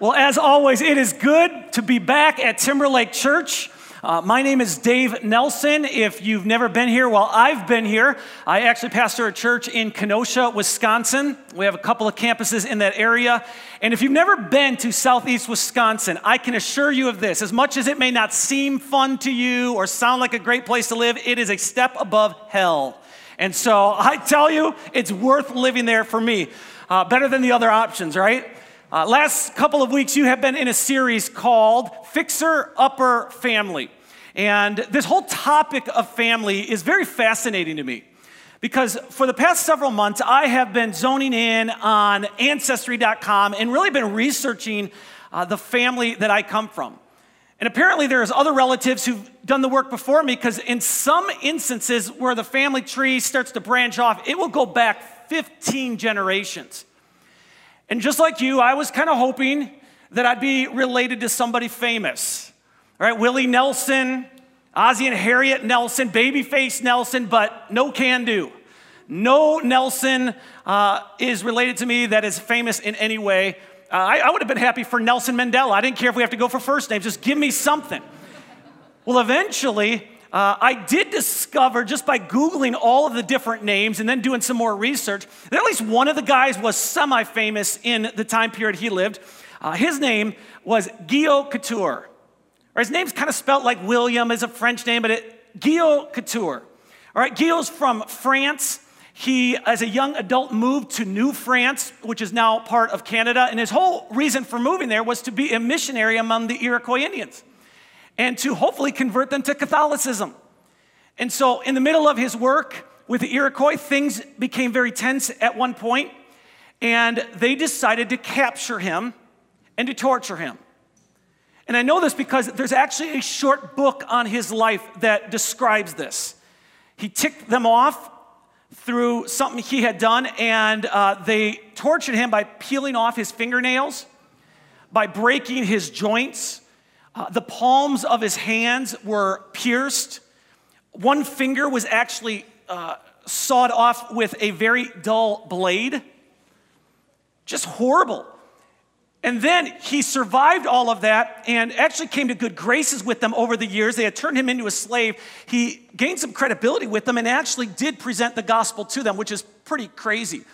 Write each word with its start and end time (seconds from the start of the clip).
Well, 0.00 0.14
as 0.14 0.38
always, 0.38 0.80
it 0.80 0.96
is 0.96 1.12
good 1.12 1.74
to 1.74 1.82
be 1.82 1.98
back 1.98 2.38
at 2.38 2.56
Timberlake 2.56 3.12
Church. 3.12 3.70
Uh, 4.02 4.22
my 4.22 4.40
name 4.40 4.62
is 4.62 4.78
Dave 4.78 5.22
Nelson. 5.22 5.84
If 5.84 6.24
you've 6.24 6.46
never 6.46 6.70
been 6.70 6.88
here, 6.88 7.06
well, 7.06 7.28
I've 7.30 7.66
been 7.66 7.84
here. 7.84 8.16
I 8.46 8.62
actually 8.62 8.88
pastor 8.88 9.26
a 9.26 9.32
church 9.32 9.68
in 9.68 9.90
Kenosha, 9.90 10.48
Wisconsin. 10.54 11.36
We 11.54 11.66
have 11.66 11.74
a 11.74 11.78
couple 11.78 12.08
of 12.08 12.14
campuses 12.14 12.64
in 12.64 12.78
that 12.78 12.94
area. 12.96 13.44
And 13.82 13.92
if 13.92 14.00
you've 14.00 14.10
never 14.10 14.38
been 14.38 14.78
to 14.78 14.90
Southeast 14.90 15.50
Wisconsin, 15.50 16.18
I 16.24 16.38
can 16.38 16.54
assure 16.54 16.90
you 16.90 17.10
of 17.10 17.20
this. 17.20 17.42
As 17.42 17.52
much 17.52 17.76
as 17.76 17.86
it 17.86 17.98
may 17.98 18.10
not 18.10 18.32
seem 18.32 18.78
fun 18.78 19.18
to 19.18 19.30
you 19.30 19.74
or 19.74 19.86
sound 19.86 20.22
like 20.22 20.32
a 20.32 20.38
great 20.38 20.64
place 20.64 20.88
to 20.88 20.94
live, 20.94 21.18
it 21.26 21.38
is 21.38 21.50
a 21.50 21.58
step 21.58 21.94
above 22.00 22.34
hell. 22.48 22.98
And 23.38 23.54
so 23.54 23.94
I 23.98 24.16
tell 24.16 24.50
you, 24.50 24.74
it's 24.94 25.12
worth 25.12 25.54
living 25.54 25.84
there 25.84 26.04
for 26.04 26.22
me. 26.22 26.48
Uh, 26.88 27.04
better 27.04 27.28
than 27.28 27.42
the 27.42 27.52
other 27.52 27.70
options, 27.70 28.16
right? 28.16 28.46
Uh, 28.92 29.06
last 29.06 29.54
couple 29.54 29.84
of 29.84 29.92
weeks, 29.92 30.16
you 30.16 30.24
have 30.24 30.40
been 30.40 30.56
in 30.56 30.66
a 30.66 30.74
series 30.74 31.28
called 31.28 31.90
Fixer 32.08 32.72
Upper 32.76 33.30
Family. 33.30 33.88
And 34.34 34.78
this 34.90 35.04
whole 35.04 35.22
topic 35.22 35.86
of 35.94 36.08
family 36.08 36.68
is 36.68 36.82
very 36.82 37.04
fascinating 37.04 37.76
to 37.76 37.84
me 37.84 38.02
because 38.60 38.98
for 39.10 39.28
the 39.28 39.34
past 39.34 39.64
several 39.64 39.92
months, 39.92 40.20
I 40.20 40.48
have 40.48 40.72
been 40.72 40.92
zoning 40.92 41.32
in 41.32 41.70
on 41.70 42.26
Ancestry.com 42.40 43.54
and 43.56 43.72
really 43.72 43.90
been 43.90 44.12
researching 44.12 44.90
uh, 45.32 45.44
the 45.44 45.58
family 45.58 46.16
that 46.16 46.32
I 46.32 46.42
come 46.42 46.68
from. 46.68 46.98
And 47.60 47.68
apparently, 47.68 48.08
there's 48.08 48.32
other 48.32 48.52
relatives 48.52 49.04
who've 49.04 49.30
done 49.46 49.60
the 49.60 49.68
work 49.68 49.90
before 49.90 50.24
me 50.24 50.34
because 50.34 50.58
in 50.58 50.80
some 50.80 51.28
instances 51.42 52.08
where 52.10 52.34
the 52.34 52.42
family 52.42 52.82
tree 52.82 53.20
starts 53.20 53.52
to 53.52 53.60
branch 53.60 54.00
off, 54.00 54.26
it 54.26 54.36
will 54.36 54.48
go 54.48 54.66
back 54.66 55.28
15 55.28 55.96
generations. 55.96 56.86
And 57.90 58.00
just 58.00 58.20
like 58.20 58.40
you, 58.40 58.60
I 58.60 58.74
was 58.74 58.92
kind 58.92 59.10
of 59.10 59.18
hoping 59.18 59.70
that 60.12 60.24
I'd 60.24 60.40
be 60.40 60.68
related 60.68 61.20
to 61.20 61.28
somebody 61.28 61.66
famous. 61.66 62.52
All 63.00 63.06
right, 63.06 63.18
Willie 63.18 63.48
Nelson, 63.48 64.26
Ozzie 64.74 65.08
and 65.08 65.16
Harriet 65.16 65.64
Nelson, 65.64 66.10
Babyface 66.10 66.82
Nelson, 66.82 67.26
but 67.26 67.72
no 67.72 67.90
can 67.90 68.24
do. 68.24 68.52
No 69.08 69.58
Nelson 69.58 70.34
uh, 70.64 71.00
is 71.18 71.42
related 71.42 71.78
to 71.78 71.86
me 71.86 72.06
that 72.06 72.24
is 72.24 72.38
famous 72.38 72.78
in 72.78 72.94
any 72.94 73.18
way. 73.18 73.56
Uh, 73.92 73.96
I, 73.96 74.18
I 74.18 74.30
would 74.30 74.40
have 74.40 74.48
been 74.48 74.56
happy 74.56 74.84
for 74.84 75.00
Nelson 75.00 75.36
Mandela. 75.36 75.72
I 75.72 75.80
didn't 75.80 75.96
care 75.96 76.10
if 76.10 76.16
we 76.16 76.22
have 76.22 76.30
to 76.30 76.36
go 76.36 76.46
for 76.46 76.60
first 76.60 76.90
names, 76.90 77.02
just 77.02 77.20
give 77.20 77.36
me 77.36 77.50
something. 77.50 78.02
Well, 79.04 79.18
eventually, 79.18 80.06
uh, 80.32 80.56
I 80.60 80.74
did 80.74 81.10
discover 81.10 81.82
just 81.82 82.06
by 82.06 82.18
Googling 82.18 82.76
all 82.80 83.06
of 83.06 83.14
the 83.14 83.22
different 83.22 83.64
names 83.64 83.98
and 83.98 84.08
then 84.08 84.20
doing 84.20 84.40
some 84.40 84.56
more 84.56 84.76
research 84.76 85.26
that 85.50 85.58
at 85.58 85.64
least 85.64 85.80
one 85.80 86.06
of 86.06 86.14
the 86.14 86.22
guys 86.22 86.56
was 86.56 86.76
semi 86.76 87.24
famous 87.24 87.80
in 87.82 88.12
the 88.14 88.24
time 88.24 88.52
period 88.52 88.76
he 88.78 88.90
lived. 88.90 89.18
Uh, 89.60 89.72
his 89.72 89.98
name 89.98 90.34
was 90.64 90.88
Guillaume 91.08 91.50
Couture. 91.50 92.08
Or 92.76 92.80
his 92.80 92.90
name's 92.90 93.12
kind 93.12 93.28
of 93.28 93.34
spelled 93.34 93.64
like 93.64 93.84
William, 93.84 94.30
is 94.30 94.44
a 94.44 94.48
French 94.48 94.86
name, 94.86 95.02
but 95.02 95.10
it, 95.10 95.60
Guillaume 95.60 96.06
Couture. 96.12 96.62
All 97.16 97.22
right, 97.22 97.34
Guillaume's 97.34 97.68
from 97.68 98.04
France. 98.06 98.80
He, 99.12 99.56
as 99.56 99.82
a 99.82 99.88
young 99.88 100.14
adult, 100.14 100.52
moved 100.52 100.92
to 100.92 101.04
New 101.04 101.32
France, 101.32 101.92
which 102.02 102.22
is 102.22 102.32
now 102.32 102.60
part 102.60 102.90
of 102.90 103.02
Canada. 103.02 103.48
And 103.50 103.58
his 103.58 103.68
whole 103.68 104.06
reason 104.12 104.44
for 104.44 104.60
moving 104.60 104.88
there 104.88 105.02
was 105.02 105.22
to 105.22 105.32
be 105.32 105.52
a 105.52 105.58
missionary 105.58 106.16
among 106.16 106.46
the 106.46 106.64
Iroquois 106.64 107.00
Indians 107.00 107.42
and 108.20 108.36
to 108.36 108.54
hopefully 108.54 108.92
convert 108.92 109.30
them 109.30 109.40
to 109.40 109.54
Catholicism. 109.54 110.34
And 111.16 111.32
so, 111.32 111.62
in 111.62 111.74
the 111.74 111.80
middle 111.80 112.06
of 112.06 112.18
his 112.18 112.36
work 112.36 112.86
with 113.08 113.22
the 113.22 113.34
Iroquois, 113.34 113.78
things 113.78 114.20
became 114.38 114.74
very 114.74 114.92
tense 114.92 115.30
at 115.40 115.56
one 115.56 115.72
point, 115.72 116.12
and 116.82 117.26
they 117.36 117.54
decided 117.54 118.10
to 118.10 118.18
capture 118.18 118.78
him 118.78 119.14
and 119.78 119.88
to 119.88 119.94
torture 119.94 120.36
him. 120.36 120.58
And 121.66 121.78
I 121.78 121.82
know 121.82 121.98
this 121.98 122.12
because 122.12 122.48
there's 122.48 122.74
actually 122.74 123.16
a 123.16 123.22
short 123.22 123.74
book 123.74 124.04
on 124.06 124.26
his 124.26 124.52
life 124.52 124.86
that 125.00 125.30
describes 125.30 125.94
this. 125.94 126.34
He 126.96 127.08
ticked 127.08 127.48
them 127.48 127.64
off 127.64 128.10
through 128.74 129.28
something 129.28 129.62
he 129.62 129.80
had 129.80 129.96
done, 129.96 130.26
and 130.38 130.84
uh, 130.84 131.14
they 131.24 131.54
tortured 131.74 132.16
him 132.16 132.30
by 132.30 132.44
peeling 132.44 132.96
off 132.96 133.16
his 133.16 133.30
fingernails, 133.32 134.04
by 134.92 135.06
breaking 135.06 135.64
his 135.64 135.88
joints, 135.88 136.60
uh, 137.14 137.28
the 137.30 137.40
palms 137.40 138.04
of 138.04 138.20
his 138.20 138.36
hands 138.36 138.94
were 139.04 139.44
pierced. 139.52 140.20
One 140.92 141.24
finger 141.24 141.68
was 141.68 141.84
actually 141.84 142.44
uh, 142.68 142.96
sawed 143.26 143.70
off 143.70 144.12
with 144.12 144.34
a 144.40 144.50
very 144.52 144.88
dull 145.02 145.46
blade. 145.48 146.02
Just 147.46 147.64
horrible. 147.64 148.26
And 149.22 149.42
then 149.42 149.66
he 149.82 150.00
survived 150.00 150.66
all 150.66 150.88
of 150.88 151.02
that 151.02 151.44
and 151.46 151.72
actually 151.74 152.06
came 152.08 152.28
to 152.28 152.34
good 152.34 152.56
graces 152.56 153.04
with 153.04 153.20
them 153.20 153.34
over 153.34 153.56
the 153.56 153.66
years. 153.66 153.96
They 153.96 154.04
had 154.04 154.16
turned 154.16 154.38
him 154.38 154.48
into 154.48 154.66
a 154.66 154.70
slave. 154.70 155.16
He 155.46 155.86
gained 155.94 156.20
some 156.20 156.32
credibility 156.32 156.86
with 156.86 157.04
them 157.04 157.18
and 157.18 157.28
actually 157.28 157.66
did 157.66 157.98
present 157.98 158.34
the 158.34 158.42
gospel 158.42 158.84
to 158.86 159.02
them, 159.02 159.18
which 159.18 159.30
is 159.30 159.42
pretty 159.42 159.88
crazy. 159.88 160.44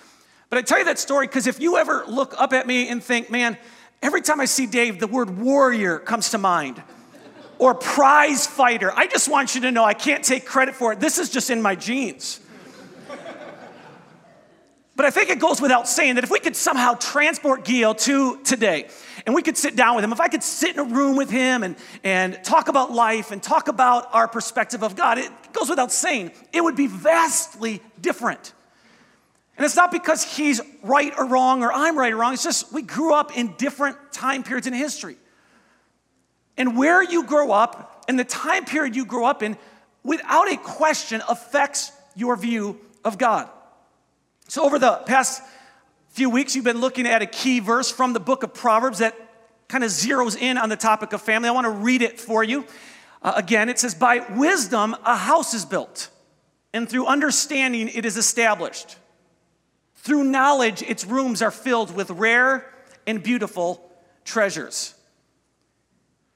But 0.50 0.58
I 0.58 0.62
tell 0.62 0.78
you 0.78 0.84
that 0.86 0.98
story 0.98 1.28
because 1.28 1.46
if 1.46 1.60
you 1.60 1.76
ever 1.76 2.04
look 2.08 2.34
up 2.38 2.52
at 2.52 2.66
me 2.66 2.88
and 2.88 3.02
think, 3.02 3.30
man, 3.30 3.56
Every 4.02 4.22
time 4.22 4.40
I 4.40 4.44
see 4.44 4.66
Dave, 4.66 5.00
the 5.00 5.06
word 5.06 5.38
warrior 5.38 5.98
comes 5.98 6.30
to 6.30 6.38
mind 6.38 6.82
or 7.58 7.74
prize 7.74 8.46
fighter. 8.46 8.92
I 8.94 9.06
just 9.06 9.28
want 9.28 9.54
you 9.54 9.62
to 9.62 9.70
know 9.70 9.84
I 9.84 9.94
can't 9.94 10.22
take 10.22 10.44
credit 10.44 10.74
for 10.74 10.92
it. 10.92 11.00
This 11.00 11.18
is 11.18 11.30
just 11.30 11.50
in 11.50 11.62
my 11.62 11.74
genes. 11.74 12.40
But 14.96 15.04
I 15.04 15.10
think 15.10 15.28
it 15.28 15.38
goes 15.38 15.60
without 15.60 15.86
saying 15.86 16.14
that 16.14 16.24
if 16.24 16.30
we 16.30 16.40
could 16.40 16.56
somehow 16.56 16.94
transport 16.94 17.66
Gil 17.66 17.94
to 17.94 18.42
today 18.44 18.88
and 19.26 19.34
we 19.34 19.42
could 19.42 19.58
sit 19.58 19.76
down 19.76 19.94
with 19.94 20.02
him, 20.02 20.10
if 20.10 20.20
I 20.20 20.28
could 20.28 20.42
sit 20.42 20.74
in 20.74 20.78
a 20.78 20.84
room 20.84 21.16
with 21.16 21.30
him 21.30 21.62
and, 21.62 21.76
and 22.02 22.42
talk 22.42 22.68
about 22.68 22.92
life 22.92 23.30
and 23.30 23.42
talk 23.42 23.68
about 23.68 24.14
our 24.14 24.26
perspective 24.26 24.82
of 24.82 24.96
God, 24.96 25.18
it 25.18 25.30
goes 25.52 25.68
without 25.68 25.92
saying 25.92 26.32
it 26.50 26.64
would 26.64 26.76
be 26.76 26.86
vastly 26.86 27.82
different. 28.00 28.54
And 29.56 29.64
it's 29.64 29.76
not 29.76 29.90
because 29.90 30.22
he's 30.22 30.60
right 30.82 31.12
or 31.16 31.26
wrong 31.26 31.62
or 31.62 31.72
I'm 31.72 31.98
right 31.98 32.12
or 32.12 32.16
wrong. 32.16 32.34
It's 32.34 32.42
just 32.42 32.72
we 32.72 32.82
grew 32.82 33.14
up 33.14 33.36
in 33.36 33.54
different 33.56 33.96
time 34.12 34.42
periods 34.42 34.66
in 34.66 34.74
history. 34.74 35.16
And 36.56 36.76
where 36.76 37.02
you 37.02 37.24
grow 37.24 37.52
up 37.52 38.04
and 38.08 38.18
the 38.18 38.24
time 38.24 38.64
period 38.64 38.96
you 38.96 39.04
grow 39.04 39.24
up 39.24 39.42
in, 39.42 39.56
without 40.02 40.50
a 40.50 40.56
question, 40.56 41.22
affects 41.28 41.92
your 42.14 42.36
view 42.36 42.80
of 43.04 43.18
God. 43.18 43.48
So, 44.48 44.64
over 44.64 44.78
the 44.78 44.92
past 45.06 45.42
few 46.10 46.30
weeks, 46.30 46.54
you've 46.54 46.64
been 46.64 46.80
looking 46.80 47.06
at 47.06 47.20
a 47.20 47.26
key 47.26 47.60
verse 47.60 47.90
from 47.90 48.12
the 48.12 48.20
book 48.20 48.42
of 48.42 48.54
Proverbs 48.54 48.98
that 48.98 49.14
kind 49.68 49.82
of 49.82 49.90
zeroes 49.90 50.36
in 50.40 50.56
on 50.56 50.68
the 50.68 50.76
topic 50.76 51.12
of 51.12 51.20
family. 51.20 51.48
I 51.48 51.52
want 51.52 51.64
to 51.64 51.70
read 51.70 52.02
it 52.02 52.20
for 52.20 52.44
you. 52.44 52.64
Uh, 53.22 53.32
again, 53.34 53.68
it 53.68 53.78
says, 53.78 53.94
By 53.94 54.24
wisdom 54.36 54.96
a 55.04 55.16
house 55.16 55.52
is 55.52 55.64
built, 55.64 56.10
and 56.72 56.88
through 56.88 57.06
understanding 57.06 57.88
it 57.88 58.04
is 58.04 58.16
established. 58.16 58.96
Through 60.06 60.22
knowledge, 60.22 60.82
its 60.82 61.04
rooms 61.04 61.42
are 61.42 61.50
filled 61.50 61.92
with 61.92 62.10
rare 62.10 62.64
and 63.08 63.20
beautiful 63.20 63.90
treasures. 64.24 64.94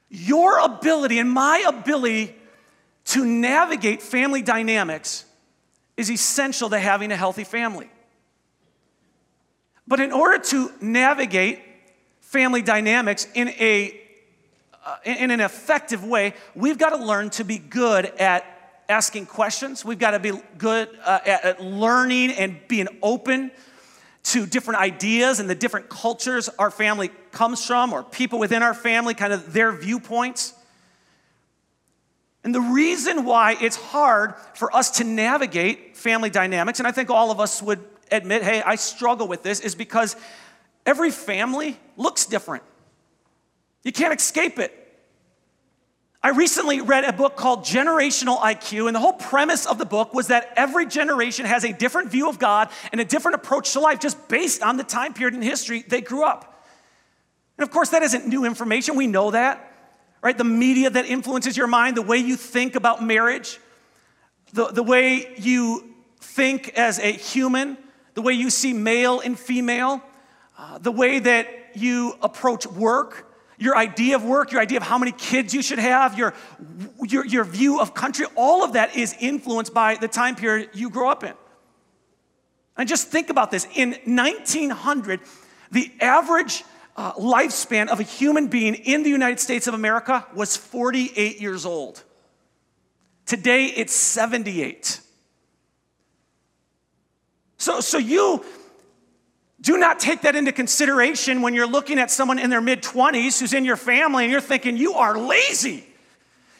Your 0.08 0.58
ability 0.58 1.20
and 1.20 1.30
my 1.30 1.64
ability 1.64 2.34
to 3.04 3.24
navigate 3.24 4.02
family 4.02 4.42
dynamics 4.42 5.24
is 5.96 6.10
essential 6.10 6.68
to 6.70 6.80
having 6.80 7.12
a 7.12 7.16
healthy 7.16 7.44
family. 7.44 7.88
But 9.86 10.00
in 10.00 10.10
order 10.10 10.42
to 10.46 10.72
navigate 10.80 11.60
family 12.18 12.62
dynamics 12.62 13.28
in, 13.34 13.50
a, 13.50 14.00
uh, 14.84 14.96
in 15.04 15.30
an 15.30 15.38
effective 15.38 16.04
way, 16.04 16.34
we've 16.56 16.76
got 16.76 16.90
to 16.90 17.04
learn 17.04 17.30
to 17.30 17.44
be 17.44 17.58
good 17.58 18.06
at 18.06 18.44
asking 18.90 19.26
questions. 19.26 19.84
We've 19.84 19.98
got 19.98 20.10
to 20.10 20.18
be 20.18 20.32
good 20.58 20.88
uh, 21.04 21.20
at 21.24 21.62
learning 21.62 22.32
and 22.32 22.60
being 22.68 22.88
open 23.02 23.52
to 24.22 24.46
different 24.46 24.80
ideas 24.80 25.40
and 25.40 25.48
the 25.48 25.54
different 25.54 25.88
cultures 25.88 26.48
our 26.58 26.70
family 26.70 27.10
comes 27.32 27.64
from, 27.64 27.92
or 27.92 28.02
people 28.02 28.38
within 28.38 28.62
our 28.62 28.74
family, 28.74 29.14
kind 29.14 29.32
of 29.32 29.52
their 29.52 29.72
viewpoints. 29.72 30.52
And 32.42 32.54
the 32.54 32.60
reason 32.60 33.24
why 33.24 33.56
it's 33.60 33.76
hard 33.76 34.34
for 34.54 34.74
us 34.74 34.90
to 34.92 35.04
navigate 35.04 35.96
family 35.96 36.30
dynamics, 36.30 36.80
and 36.80 36.86
I 36.88 36.92
think 36.92 37.10
all 37.10 37.30
of 37.30 37.38
us 37.38 37.62
would 37.62 37.80
admit, 38.10 38.42
hey, 38.42 38.60
I 38.60 38.74
struggle 38.74 39.28
with 39.28 39.42
this, 39.42 39.60
is 39.60 39.74
because 39.74 40.16
every 40.84 41.10
family 41.10 41.78
looks 41.96 42.26
different. 42.26 42.64
You 43.84 43.92
can't 43.92 44.18
escape 44.18 44.58
it. 44.58 44.79
I 46.22 46.30
recently 46.30 46.82
read 46.82 47.04
a 47.04 47.14
book 47.14 47.34
called 47.34 47.64
Generational 47.64 48.38
IQ, 48.38 48.88
and 48.88 48.94
the 48.94 49.00
whole 49.00 49.14
premise 49.14 49.64
of 49.64 49.78
the 49.78 49.86
book 49.86 50.12
was 50.12 50.26
that 50.26 50.52
every 50.54 50.84
generation 50.84 51.46
has 51.46 51.64
a 51.64 51.72
different 51.72 52.10
view 52.10 52.28
of 52.28 52.38
God 52.38 52.68
and 52.92 53.00
a 53.00 53.06
different 53.06 53.36
approach 53.36 53.72
to 53.72 53.80
life 53.80 54.00
just 54.00 54.28
based 54.28 54.62
on 54.62 54.76
the 54.76 54.84
time 54.84 55.14
period 55.14 55.34
in 55.34 55.40
history 55.40 55.82
they 55.88 56.02
grew 56.02 56.24
up. 56.24 56.66
And 57.56 57.66
of 57.66 57.72
course, 57.72 57.90
that 57.90 58.02
isn't 58.02 58.26
new 58.26 58.44
information, 58.44 58.96
we 58.96 59.06
know 59.06 59.30
that, 59.30 59.72
right? 60.20 60.36
The 60.36 60.44
media 60.44 60.90
that 60.90 61.06
influences 61.06 61.56
your 61.56 61.66
mind, 61.66 61.96
the 61.96 62.02
way 62.02 62.18
you 62.18 62.36
think 62.36 62.74
about 62.74 63.02
marriage, 63.02 63.58
the, 64.52 64.66
the 64.66 64.82
way 64.82 65.34
you 65.38 65.94
think 66.20 66.74
as 66.76 66.98
a 66.98 67.12
human, 67.12 67.78
the 68.12 68.22
way 68.22 68.34
you 68.34 68.50
see 68.50 68.74
male 68.74 69.20
and 69.20 69.38
female, 69.38 70.02
uh, 70.58 70.76
the 70.76 70.92
way 70.92 71.18
that 71.18 71.46
you 71.74 72.14
approach 72.20 72.66
work, 72.66 73.29
your 73.60 73.76
idea 73.76 74.16
of 74.16 74.24
work, 74.24 74.50
your 74.50 74.60
idea 74.60 74.78
of 74.78 74.82
how 74.82 74.98
many 74.98 75.12
kids 75.12 75.54
you 75.54 75.62
should 75.62 75.78
have, 75.78 76.18
your, 76.18 76.34
your, 77.02 77.26
your 77.26 77.44
view 77.44 77.78
of 77.78 77.94
country, 77.94 78.26
all 78.34 78.64
of 78.64 78.72
that 78.72 78.96
is 78.96 79.14
influenced 79.20 79.74
by 79.74 79.94
the 79.96 80.08
time 80.08 80.34
period 80.34 80.70
you 80.72 80.88
grow 80.88 81.10
up 81.10 81.22
in. 81.22 81.34
And 82.76 82.88
just 82.88 83.08
think 83.08 83.28
about 83.28 83.50
this. 83.50 83.66
In 83.74 83.90
1900, 84.06 85.20
the 85.70 85.92
average 86.00 86.64
uh, 86.96 87.12
lifespan 87.12 87.88
of 87.88 88.00
a 88.00 88.02
human 88.02 88.48
being 88.48 88.74
in 88.74 89.02
the 89.02 89.10
United 89.10 89.38
States 89.38 89.66
of 89.66 89.74
America 89.74 90.26
was 90.34 90.56
48 90.56 91.38
years 91.38 91.66
old. 91.66 92.02
Today, 93.26 93.66
it's 93.66 93.92
78. 93.92 95.00
So, 97.58 97.80
so 97.80 97.98
you 97.98 98.42
do 99.60 99.76
not 99.76 100.00
take 100.00 100.22
that 100.22 100.34
into 100.36 100.52
consideration 100.52 101.42
when 101.42 101.54
you're 101.54 101.66
looking 101.66 101.98
at 101.98 102.10
someone 102.10 102.38
in 102.38 102.48
their 102.48 102.62
mid 102.62 102.82
20s 102.82 103.40
who's 103.40 103.52
in 103.52 103.64
your 103.64 103.76
family 103.76 104.24
and 104.24 104.32
you're 104.32 104.40
thinking, 104.40 104.76
you 104.76 104.94
are 104.94 105.18
lazy. 105.18 105.84